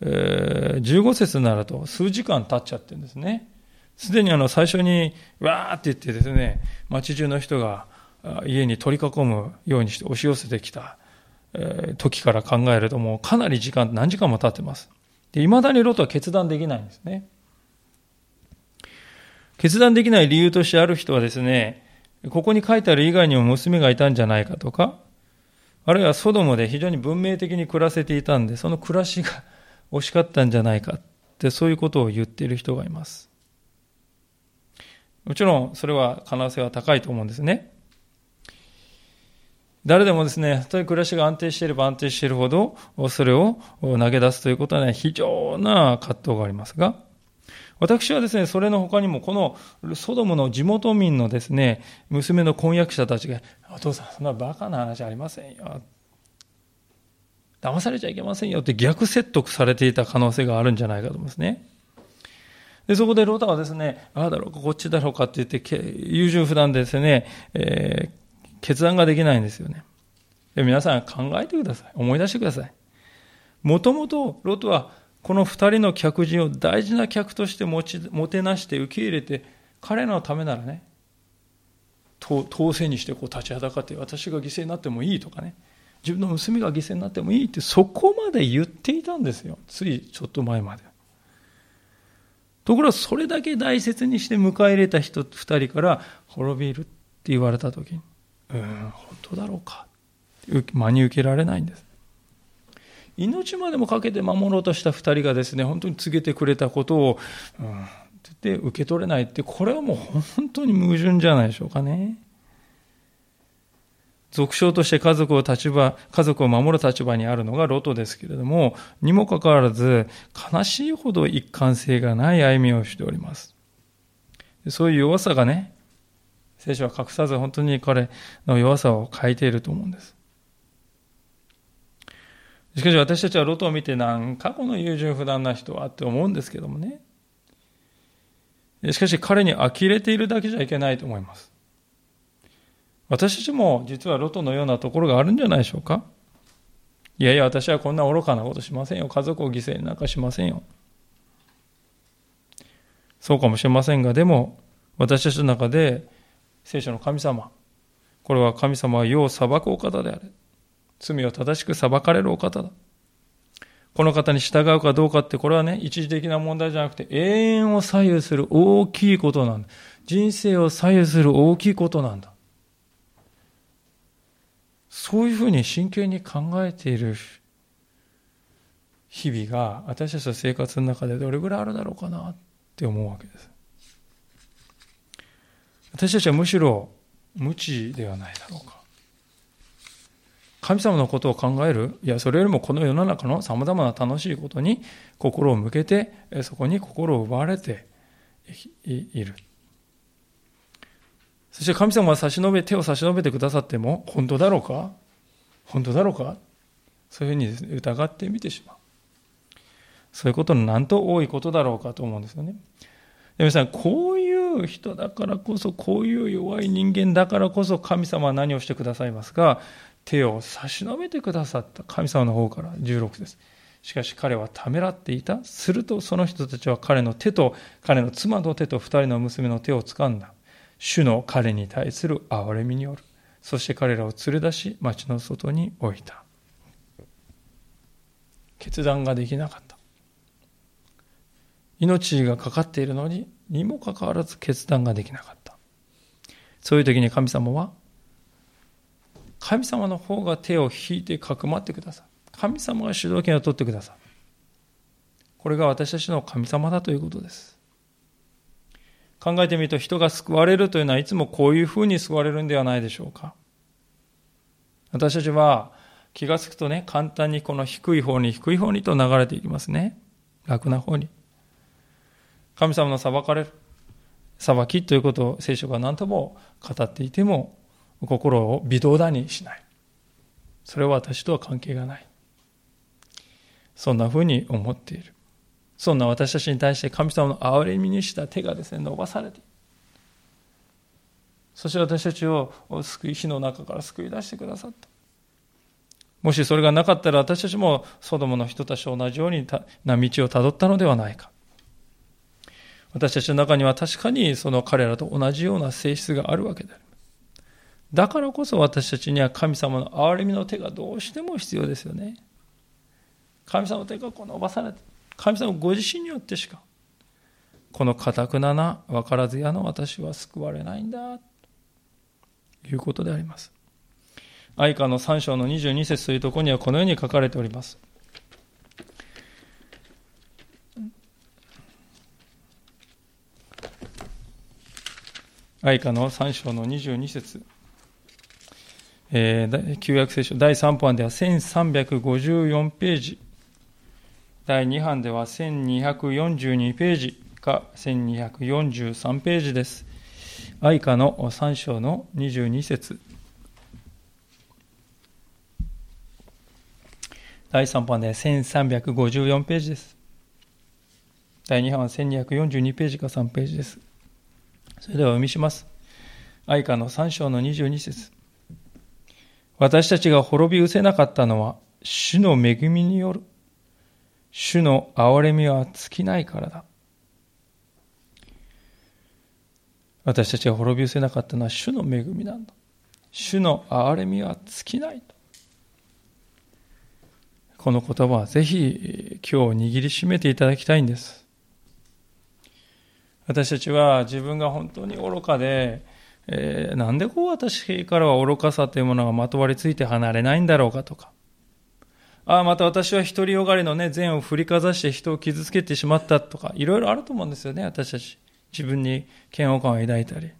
[0.00, 3.48] えー、15節になると数時間経っちゃってるんですね。
[3.96, 7.86] すでにあの最初にわーって言ってですね、町中の人が
[8.46, 10.98] 家に取り囲むようにして押し寄せてきた、
[11.58, 14.90] え、時から考えるともうかなり時間、何時間も経ってます。
[15.32, 17.26] で、未だにロトは決断できないんですね。
[19.58, 21.84] 決断できない理由としてある人はですね、
[22.30, 24.98] ここに書いてある以外にも娘がいたんじゃないかとか、
[25.84, 29.30] あるいはソドムで非常に文明的に暮らせていたんで、その暮らしが
[29.92, 31.00] 惜しかったんじゃないかっ
[31.38, 33.30] て、そういうことを言っている人がいます。
[35.24, 37.72] もちろん、それは可能性は高いと思うんですね。
[39.86, 42.76] 誰でもですね、たとえ暮らしが安定していれば安定しているほど、
[43.08, 46.96] それを投げ出すということはね、非常な葛藤がありますが、
[47.78, 49.32] 私はですね、それの他にも、こ
[49.84, 53.40] のソドムの地元民のですね、娘の婚約者たちが、
[53.72, 55.80] お父さん、そんなバカな話ありませんよ。
[57.60, 61.64] 騙されちゃいけませんよって逆説得されていた可能性があるんじゃないかと思いますね。
[62.88, 65.62] で、そこでロータはですね、ああだろうか、こっちだろうかって言って、
[66.08, 68.25] 優柔不断でですね、えー、
[68.66, 69.84] 決断ができないんですよね。
[70.56, 71.92] で皆さん考えてください。
[71.94, 72.72] 思い出してください。
[73.62, 74.90] もともとロトは
[75.22, 79.44] この二人の客人を大事な客として持ちもてなして受け入れて、
[79.80, 80.82] 彼らのためならね、
[82.18, 85.54] 当選にしてこう立ちはだかって私が犠牲になってもいいとかね、
[86.02, 89.58] 自分の娘が犠牲になってもいいってそこまで言っていたんですよ。
[89.68, 90.82] ついちょっと前まで。
[92.64, 96.90] ところがそれだけ大切にして迎え入れた人二人から滅びるって
[97.26, 98.00] 言われた時に、
[98.50, 98.60] うん、
[98.92, 99.86] 本当だろうか。
[100.72, 101.84] 真に受けられないんです。
[103.16, 107.18] 命までもかけて守ろうとした二人がですね、本当に告げてくれたことを、
[107.58, 107.86] うん、っ
[108.40, 112.16] て受け取れないって、これはもう本当に矛盾じゃないでしょうかね。
[114.30, 120.08] 俗称として家族を立場、家族を守る立場にあるのがロトですけれども、にもかかわらず、
[120.52, 123.54] 悲しいほど一貫性がない歩みをしております。
[124.68, 125.72] そういう弱さがね、
[126.58, 128.08] 聖書は隠さず本当に彼
[128.46, 130.16] の弱さを書いていると思うんです。
[132.76, 137.00] しかし私たちはロトを見てなんかこの優柔不断な人はって思うんですけどもね。
[138.92, 141.52] しかし彼に呆れているだけじゃいけないと思います。
[143.08, 146.04] 私たちも実はロトのようなところがあるんじゃないでしょうか
[147.18, 149.08] いやいや、私はこんな愚かなことしませんよ。
[149.08, 150.62] 家族を犠牲になんかしませんよ。
[153.20, 154.58] そうかもしれませんが、でも、
[154.98, 156.06] 私たちの中で、
[156.66, 157.52] 聖書の神様、
[158.24, 160.32] これは神様は世を裁くお方である。
[160.98, 162.70] 罪を正しく裁かれるお方だ。
[163.94, 169.68] この方に従うかどうかって、これはね、一時的な問題じゃなくて、永遠を左右する大きいことなんだ。
[170.06, 172.32] 人生を左右する大きいことなんだ。
[174.88, 177.14] そういうふうに真剣に考えている
[179.06, 182.36] 日々が私たちの生活の中でどれぐらいあるだろうかなっ
[182.74, 183.55] て思うわけです。
[185.96, 186.90] 私たちはむしろ
[187.36, 188.76] 無知ではないだろうか。
[190.60, 191.98] 神様のことを考える？
[192.02, 194.82] いや、それよりもこの世の中の様々な楽しいことに
[195.16, 197.86] 心を向けて、そこに心を奪われて
[198.84, 199.36] いる。
[201.50, 204.90] そして神様は差し伸べ、手を差し伸べてくださっても、本当だろうか？
[205.64, 206.36] 本当だろうか？
[207.08, 208.76] そういうふうに、ね、疑ってみてしまう。
[210.12, 212.54] そういうことのなんと多いことだろうかと思うんですよね。
[213.38, 219.60] で皆さん、こういう人だからこそ、こういう弱い人間だからこそ、神様は何をしてくださいますか？
[220.06, 223.38] 手を差し伸べてくださった神様の方から16です。
[223.82, 225.44] しかし彼はためらっていた。
[225.44, 230.32] するとその人たちは彼の手と、彼の妻の手と二人の娘の手を掴んだ。
[230.78, 233.02] 主の彼に対する憐れみによる。
[233.42, 236.22] そして彼らを連れ出し、町の外に置いた。
[238.58, 239.65] 決断ができなかった。
[241.78, 245.56] 命がかかっているのに、にもかかわらず決断ができなかった。
[246.60, 247.72] そういう時に神様は、
[249.38, 252.06] 神様の方が手を引いてかくまってください。
[252.32, 253.96] 神様が主導権を取ってください。
[255.38, 257.56] これが私たちの神様だということです。
[259.20, 263.34] 考えてみると人が救われるというのはいつもこういうふうに救われるんではないでしょうか。
[264.92, 265.72] 私たちは
[266.14, 269.98] 気がつくとね、簡単にこの低い方に低い方にと流れていきますね。
[270.46, 271.08] 楽な方に。
[272.56, 273.52] 神様の裁かれる。
[274.38, 277.56] 裁きということを聖書が何とも語っていても
[278.04, 279.62] 心を微動だにしない。
[280.64, 282.06] それは私とは関係がない。
[283.74, 285.12] そんなふうに思っている。
[285.76, 289.46] そんな私たちに対して神様の憐れみにした手がですね、伸ばされている
[291.56, 292.52] そして私たちを
[292.82, 294.88] 救い火の中から救い出してくださった。
[296.22, 299.46] もしそれがなかったら私たちもソドモの人たちと同じように
[299.84, 301.30] な道をたどったのではないか。
[302.96, 306.82] 私たちの中には確かにその彼らと同じような性質があるわけである。
[307.92, 312.16] だからこそ私たちには神様の憐れみの手がどうしても必要ですよね。
[313.44, 314.78] 神様の手がこう伸ばされて、
[315.14, 316.62] 神様ご自身によってしか、
[317.70, 323.52] この堅くなな分からず屋の私は救われないんだ、ということであります。
[324.56, 327.78] 愛花の3章の22節というところにはこのように書かれております。
[335.66, 337.42] 愛花の3章の22節
[339.10, 343.18] えー、旧約聖書第3版では1354ページ、
[344.46, 349.84] 第2版では1242ページか1243ページです。
[350.60, 353.00] 愛花の3章の22節
[357.50, 359.96] 第3版で1354ページです。
[361.48, 363.80] 第2版は1242ページか3ページです。
[364.80, 365.66] それではお読みします。
[366.46, 368.12] 愛花の3章の22節
[369.58, 373.22] 私たちが滅び失せなかったのは、主の恵みによる。
[374.30, 376.64] 主の憐れみは尽きないからだ。
[380.04, 382.52] 私たちが滅び失せなかったのは主の恵みなんだ。
[383.10, 385.02] 主の憐れみは尽きない。
[387.56, 391.25] この言葉はぜひ今日握りしめていただきたいんです。
[393.26, 395.84] 私たちは自分が本当に愚かで、
[396.28, 401.10] えー、なんでこう私からは愚かさというものがまとわりついて離れないんだろうかとか。
[402.24, 408.18] ああ、また私は独りよがりのね、善を振りかざして人を傷つけてしまったとか、いろいろあると思うんですよね、私たち。
[408.52, 409.06] 自分に
[409.36, 410.30] 嫌悪感を抱いたり。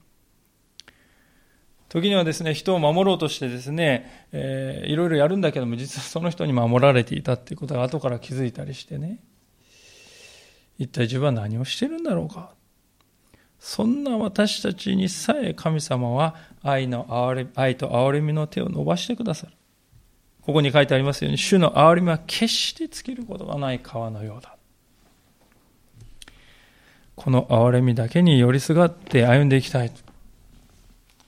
[1.89, 9.21] 時にはですね、人を守ろうとしてですね、えー、いろいろやるんだけども、実はその人に守られていたっていうことが後から気づいたりしてね、
[10.79, 12.51] 一体自分は何をしてるんだろうか。
[13.69, 19.53] そんな私たちにさえ神様は愛の憐れ愛と憐れみの手を伸ばしてくださる。
[20.43, 24.57] ここに書いてありますように、主の憐れみは決して尽きることがない川のようだ。
[27.17, 29.91] この憐れみだけに寄りすがって歩んでいきたい、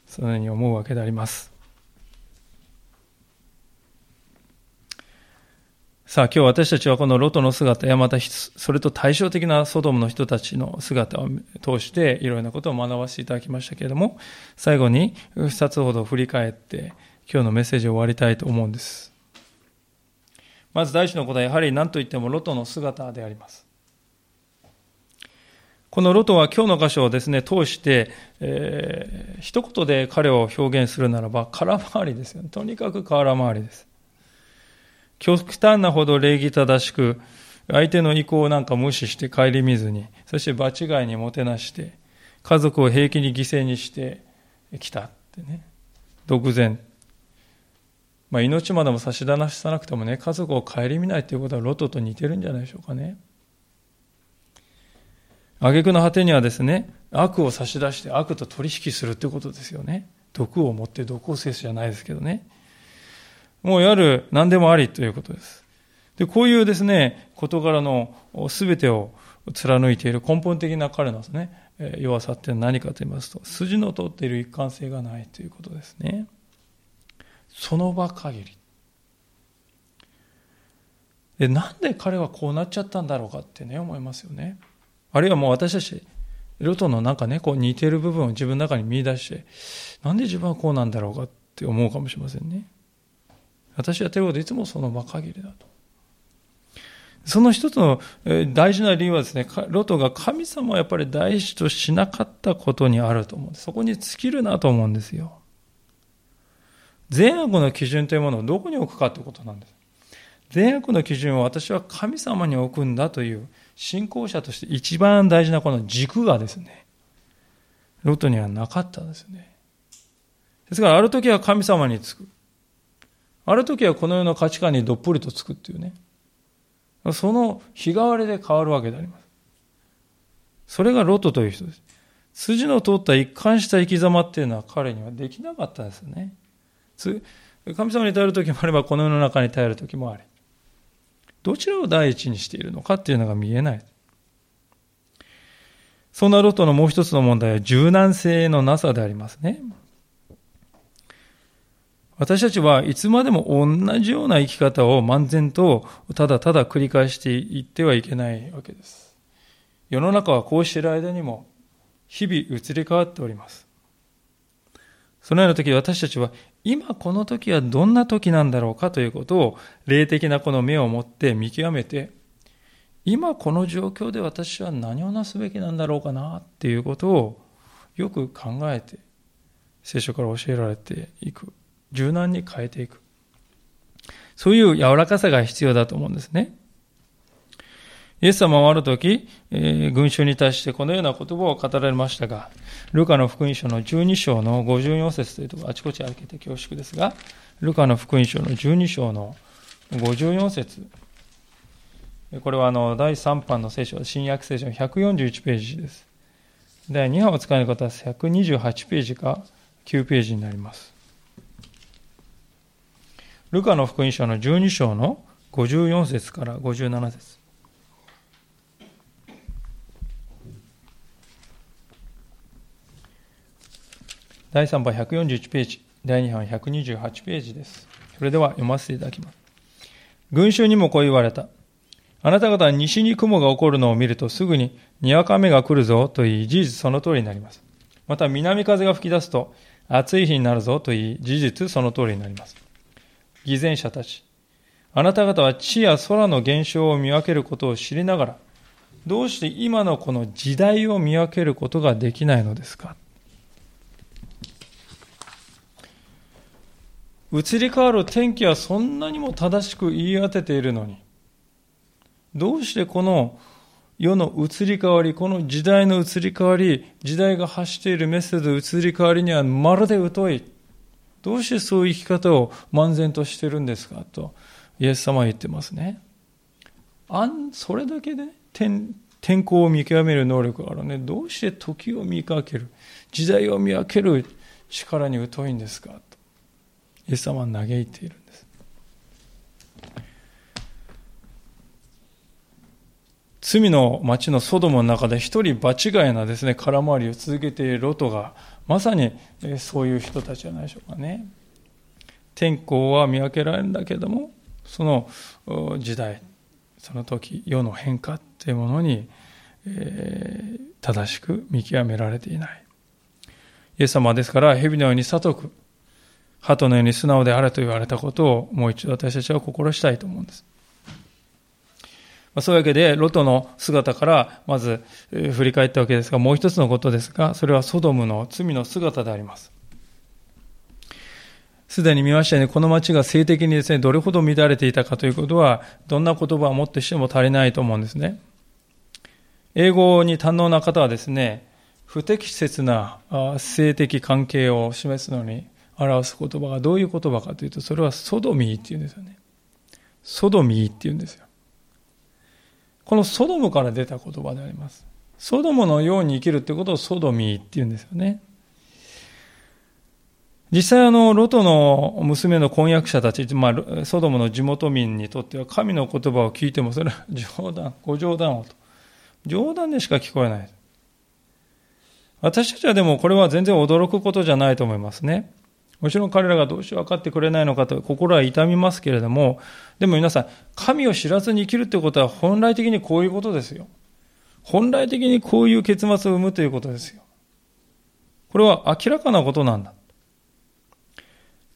[0.07, 1.48] そのように思うわけであります。
[6.09, 11.29] さあ今日私たちはこのロトの姿やまたそれと対照的なソドムの人たちの姿を
[11.61, 14.17] 通していろいろなことを学ばせていただきましたけれども
[14.57, 16.95] 最後に2つほど振り返って
[17.31, 19.13] 今日のメッセージを終わりたいと思うんです。
[20.73, 23.67] まず第一のことはやはり何といってもロトの姿であります。
[25.91, 32.49] このロトは今日の箇所をですね、通して、えー、一言で彼を表現するならば空回りですよね。
[32.49, 33.88] とにかく空回りです。
[35.19, 37.21] 極端なほど礼儀正しく、
[37.71, 41.99] 相手の意向なんか無視して顧みずに、そして場違いにもてなして、
[42.43, 44.25] 家族を平気に犠牲にして
[44.81, 45.66] きたってね。
[46.27, 46.79] 独善。
[48.31, 53.16] まあ、命までも差し出さなくてもね、家族を顧みないということはロトと似てるんじゃないでしょうかね。
[55.61, 60.09] 挙句の果てにはですね、悪を差し出して悪と取引するということですよね。
[60.33, 62.47] 毒を持って毒を制すじゃないですけどね。
[63.63, 65.65] もうやる何でもありということです。
[66.17, 68.15] で、こういうですね、事柄の
[68.49, 69.13] 全てを
[69.55, 76.27] 貫いている根本的な彼のですね、弱さって何かと言いますと、筋の通っている一貫性がないということですね。
[77.49, 78.59] その場限り。
[81.39, 84.59] で、なんで彼はこうなっちゃったんだろうかってね、思いますよね。
[85.13, 86.05] あるいはもう私たち、
[86.59, 89.47] ロトのなんかね、こう似ている部分を自分の中に見出して、
[90.03, 92.67] なんで自分はこうなんだろうかって思うかもしれませんね。
[93.79, 95.66] 私は手をでいつもその場限りだと。
[97.24, 98.01] その一つの
[98.53, 103.62] 大事な理由はですね、ロトが神様をやっぱり大事としなかったことにあると思うんです。
[103.62, 105.39] そこに尽きるなと思うんですよ。
[107.11, 109.74] 善悪の基準というものをどこに置くかということなんです。
[110.51, 116.85] 善悪の基準を私は神様に置くんだという信仰者として一番大事なこの軸がですね、
[118.03, 119.55] ロトにはなかったんですね。
[120.68, 122.26] ですからある時は神様につく。
[123.51, 125.95] ある時はこの世の価値観にどっぷりとつくっていうね。
[127.15, 129.23] その日替わりで変わるわけであります。
[130.67, 131.83] それがロトという人です。
[132.35, 136.35] 筋の通った一貫した生き様っていうのは彼にはできなかったですよね。
[137.75, 140.27] 神様に頼る時もあれば、この世の中に頼る時もあれ。
[141.43, 143.85] どちらを第一にしているのかっていうのが見えない。
[146.13, 149.63] そんなロトのもう一つの問題は柔軟性のなさでありますね。
[152.19, 159.16] 私たちはいつまでも同じような生き方を漫然とただただ繰り返していってはいけないわけです。
[159.89, 161.47] 世の中はこうしている間にも
[162.09, 163.69] 日々移り変わっております。
[165.23, 166.33] そのような時私たちは
[166.64, 172.11] 今この時はどんな時なんだろうかということを霊的なこの目を持って見極めて
[173.05, 177.41] 今この状況で私は何をなすべきなんだろうかなっていうことを
[177.97, 178.99] よく考えて
[179.83, 181.53] 聖書から教えられていく
[181.93, 183.01] 柔軟に変えていく。
[184.36, 186.55] そういう柔らかさが必要だと思うんですね。
[188.20, 192.51] イエス様はある時、えー、群衆に対してこのような言葉を語られましたが、
[192.93, 197.14] ルカの福音書の12章の54節というところ、あちこち歩けて恐縮ですが、
[197.61, 199.36] ルカの福音書の12章の
[199.93, 200.86] 54節
[202.43, 206.07] これはあの第3版の聖書、新約聖書の141ページです。
[206.91, 209.45] 第2版を使える方は128ページか
[209.86, 210.98] 9ページになります。
[213.51, 217.39] ルカの福音書の12章の54節から57節
[224.53, 227.89] 第3版141ページ、第2版128ページです。
[228.19, 229.39] それでは読ませていただきます。
[230.31, 231.49] 群衆にもこう言われた。
[232.21, 237.63] あなた方は西に雲が起こるのを見るとすぐににわか雨が来るぞと言い、事実その通りになります。
[238.07, 239.55] また南風が吹き出すと
[239.89, 242.68] 暑い日になるぞと言い、事実その通りになります。
[243.45, 244.24] 偽善者たち。
[244.93, 248.36] あなた方は地や空の現象を見分けることを知りながら、
[249.07, 252.97] どうして今のこの時代を見分けることができないのですか？
[257.30, 260.99] 移り変わる天気はそんなにも正しく言い当てているのに、
[262.34, 263.39] どうしてこの
[263.99, 270.43] 世の移り変わり、この時代の移り変わり、時代が発しているメッセージの移り変わりにはまるで疎い。
[271.29, 274.35] どうしてそういう生き方を漫然としてるんですかと、
[274.81, 276.01] イエス様は言ってますね。
[277.11, 280.97] あん、それだけで、ね、天、天候を見極める能力があるね。
[280.97, 282.68] どうして時を見かける、
[283.12, 284.24] 時代を見分ける
[284.70, 285.99] 力に疎いんですかと、
[287.09, 288.47] イエス様は嘆いているんです。
[293.43, 298.33] 罪の町のソドムの中で一人場違いなですね、空回りを続けているロトが
[298.69, 299.12] まさに
[299.59, 301.27] そういう人たちじゃないでしょうかね。
[302.35, 304.31] 天候は見分けられるんだけども、
[304.64, 305.09] その
[305.79, 306.23] 時代、
[306.77, 309.09] その時、世の変化っていうものに、
[309.66, 312.64] えー、正しく見極められていない。
[313.79, 315.53] イエス様はですから、蛇のように悟く、
[316.41, 320.45] 鳩のように素直であれと言われたことをもう一度私たちは心したいと思うんです。
[322.39, 329.51] まそういうわけで、ロトの姿からまず振り返ったわけですが、もう一つのことですが、それはソドムの罪の姿であります。
[331.68, 338.20] すでに見ましたように、この町が性的にですね、どれほど乱れていたかということは、どんな言葉をもってしても足りないと思うんですね。
[339.55, 341.45] 英語に堪能な方はですね、
[341.84, 342.99] 不適切な
[343.39, 349.16] 性的関係を示すのに表す言葉がどういう言葉かというと、それはソドミーっていうんですよね。
[350.03, 351.24] ソドミーっていうんですよ。
[352.89, 354.86] このソドムから出た言葉であります。
[355.18, 358.22] ソドムのように生きるってことをソドミーって言うんですよね。
[360.51, 368.55] 実際あの、ロトの娘の婚約者たち、まあ、ソドムの地元民にとっては神の言葉を聞いてもそれは冗談、 ご冗談をと。
[369.26, 370.49] 冗談でしか聞こえない。
[372.22, 375.30] 私たちはでもこれは全然驚くことじゃないと思いますね。
[375.81, 379.39] もちろん彼らがどうして分かってくれないのかと心は痛みますけれども、
[379.79, 380.26] でも皆さん、
[380.57, 383.68] 神を知らずに生きるということは本来的にこういうことですよ。
[384.43, 387.03] 本来的にこういう結末を生むということですよ。
[388.31, 389.72] これは明らかなことなんだ。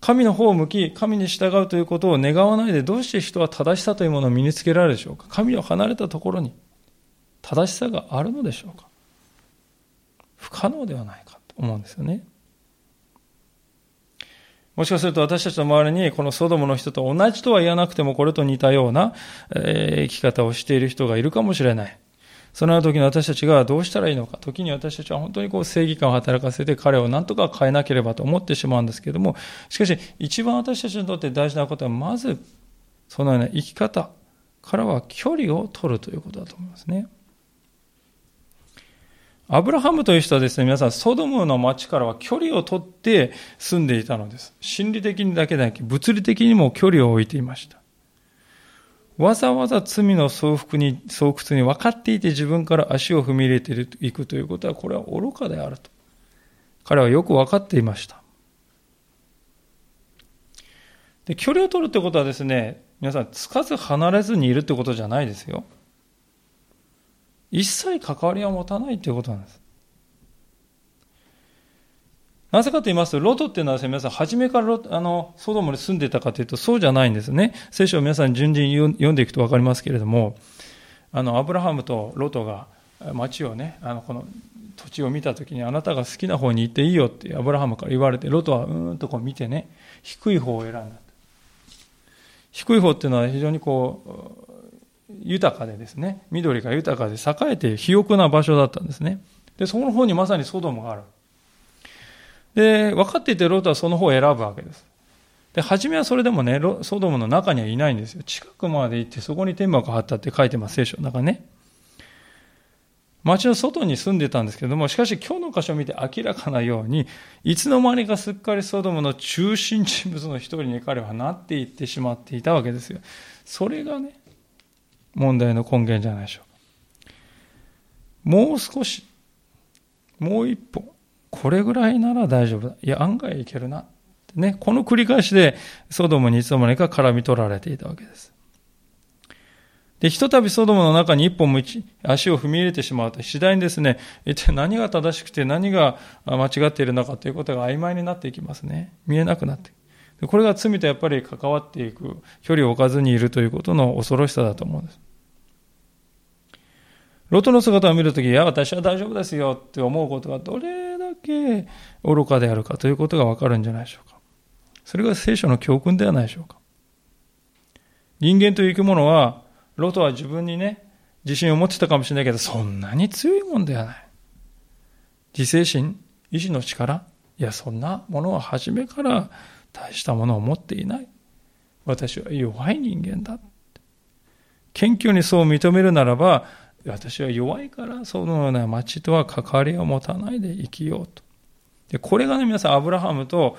[0.01, 6.55] 神の方を向き、神に従うということを願わないで、どうして人は正しさというものを身につけられるでしょうか神を離れたところに
[7.41, 8.89] 正しさがあるのでしょうか
[10.37, 12.25] 不可能ではないかと思うんですよね。
[14.83, 19.15] もしかすると私たちの周りにこのソドムの人と同じとは言わなくてもこれと似たような
[19.55, 21.97] え生き方をしている人がいるかもしれない。
[22.53, 29.37] そのような時に私たちがどうしたらいいのか、時に私たちは本当にこう正義感を働かせて彼を何とか変えなければと思ってしまうんですけれども、
[29.69, 32.45] しかし一番私たちにとって大事なことは、まず
[33.07, 34.11] そのような生き方
[34.63, 37.07] からは距離を取るということだと思いますね。
[39.55, 44.55] アブラハムという人はですね、皆さん、ソドムの町からは距離を取って住んでいたのです。
[44.63, 47.79] 心理的にだけでなく、物理的にも距離を置いていました。
[49.19, 55.91] わざわざ罪の総服に、巣窟に分かっていて自分から足を踏み入れていくということは、これは愚かであると。
[56.85, 58.23] 彼はよく分かっていました。
[61.27, 65.65] で、距離を取るってことはですね、皆さん、つかず離れずにいるってことじゃないですよ。
[67.53, 69.61] 一切関わりを持たないということなんです。
[72.51, 77.55] なぜかと言いますと、ロトっていうのはね、皆さん、初めからあの、ソドムに住んでたかというと、そうじゃないんですね。
[77.71, 80.37] 聖書を皆さん順々に読んでいくと分かりますけれども、
[81.13, 82.67] あの、アブラハムとロトが
[83.13, 84.25] 町をね、あの、この
[84.77, 89.71] 土地を見たときに、あなたが好きな方に行っていいよってアブラハムから言われて、ロトはうーんとこう見てね、
[90.03, 90.85] 低い方を選んだ。
[92.51, 94.03] 低い方っていうのは非常にこ
[94.49, 94.52] う、
[95.21, 99.23] 豊かでですね、緑が豊かで栄えて肥沃な場所だったんですね。
[99.57, 101.03] で、そこの方にまさにソドムがある。
[102.55, 104.85] で、分かっていてロートはその方を選ぶわけです。
[105.55, 108.23] で、初めはそれでもね、ソドムの中にはいないんですよ。
[108.23, 111.45] 近くまで行ってそこに天幕が張ったって書いてます、聖書の中ね。
[113.25, 117.07] 町の外に住んでたんですけども、しかし今日の箇所を見て明らかなように、
[117.45, 122.99] いつの間にかすっかりソドムの中心人物の一人に彼はなっていってしまっていたわけですよ。
[123.45, 124.19] それがね、
[125.15, 127.15] 問題の根源じゃないでしょうか。
[128.25, 129.05] もう少し、
[130.19, 130.95] もう一歩、
[131.31, 132.77] これぐらいなら大丈夫だ。
[132.83, 133.87] いや、案外いけるな。
[134.35, 135.57] ね、この繰り返しで、
[135.91, 138.33] ソドムにいつの間にか絡み取られていたわけです。
[140.01, 141.53] で、ひとたびソドムの中に一本
[142.03, 148.93] 足を踏み入れてしまうと、次第にですね、一体何が正しくて何が間違っているのかということが曖昧になっていきますね。
[149.07, 149.82] 見えなくなっていく
[150.27, 155.01] これが罪とやっぱり関わっていく、距離を置かずにいるということの恐ろしさだと思うんです。
[157.31, 161.67] ロトの姿を見るとき、いや、私は大丈夫ですよって思うことがどれだけ
[162.05, 164.19] 愚かであるかということがわかるんじゃないでしょうか。
[164.85, 166.59] それが聖書の教訓ではないでしょうか。
[168.21, 169.43] 人間という生き物は、
[169.77, 170.87] ロトは自分にね、
[171.25, 174.09] 自信を持ってたかもしれないけど、そんなに強いもんではない。
[175.37, 175.99] 自制心、
[176.31, 177.07] 意志の力、
[177.39, 179.31] いや、そんなものは初めから
[179.73, 181.09] 大したものを持っていない。
[181.85, 183.39] 私は弱い人間だ。
[184.73, 186.45] 謙虚にそう認めるならば、
[186.87, 191.23] 私は弱いからそのような町とは関わりを持たないで生きようと。
[191.89, 193.57] でこれがね、皆さん、アブラハムと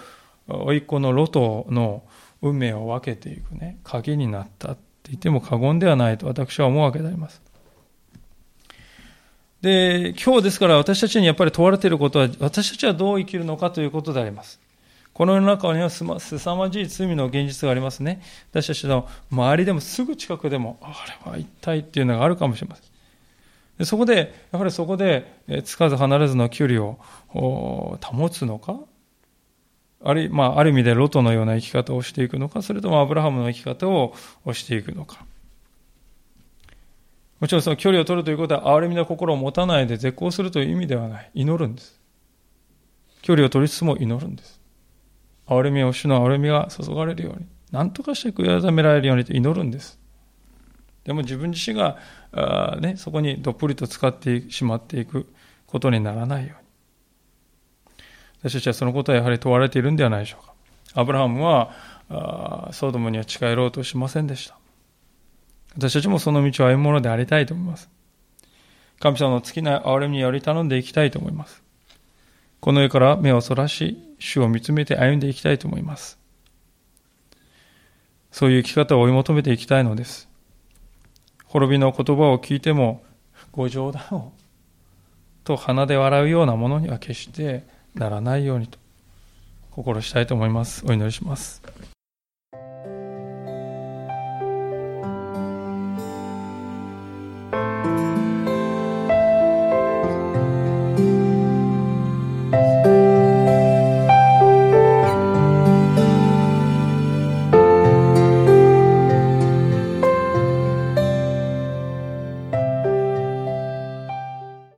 [0.47, 2.03] 甥っ子のロトの
[2.41, 7.41] 運命を分けていくね、鍵になったって言っても過言ではないと私は思うわけであります。
[9.61, 14.59] で、今日ですから私たちにやっぱり問われていることは、私たちはどう生きるのかということであります。
[15.14, 18.22] この世の中にはすまさまじい罪の現実がありますね。
[18.51, 20.88] 私たちの周りでもすぐ近くでも、あ
[21.26, 22.86] れは一体っていうのがあるかもしれません。
[23.78, 26.97] でそこで、やはりそこで、つかず離れずの距離を
[27.34, 28.80] 保つのか？
[30.03, 34.16] ある,、まあ、ある意味でロトのような生き方をしていくのか、それともアブラハムの生き方を
[34.51, 35.26] していくのか？
[37.39, 41.30] もちろんその距離を取るということは、憐れみの心を持たないで絶交するという意味ではない。
[41.36, 41.99] 祈るんです。
[43.22, 44.62] 距離を取りつつも祈るんです。
[45.48, 50.00] 憐れみを主の憐れみが注がれるように、何とかして悔い改められるようにと祈るんです。
[51.04, 51.98] でも自分自身が
[52.32, 55.28] あ、ね、そこにどっぷりと使ってしまっていく
[55.68, 56.58] ことにならないよう
[58.46, 58.50] に。
[58.50, 60.54] 私たちはそのことはやはり問われているんではないでしょうか。
[60.96, 61.72] アブラハムは
[62.10, 64.58] あソドムには近寄ろうとしませんでした。
[65.76, 67.89] 私たちもその道を歩むものでありたいと思います。
[69.00, 71.62] 神様の尽きない憐れみにより頼んでいきたいと思います。
[72.64, 76.18] この世から目をそらし、主を見つめて歩んでいきたいと思います。
[78.32, 80.30] そういう生き方を追い求めていきたいのです。
[81.43, 83.03] 滅びの言葉を聞いても、
[83.51, 84.32] ご冗談を、
[85.43, 88.80] と鼻で笑うようなものには決してならないようにと、
[89.72, 90.86] 心したいと思います。
[90.88, 91.61] お祈りします。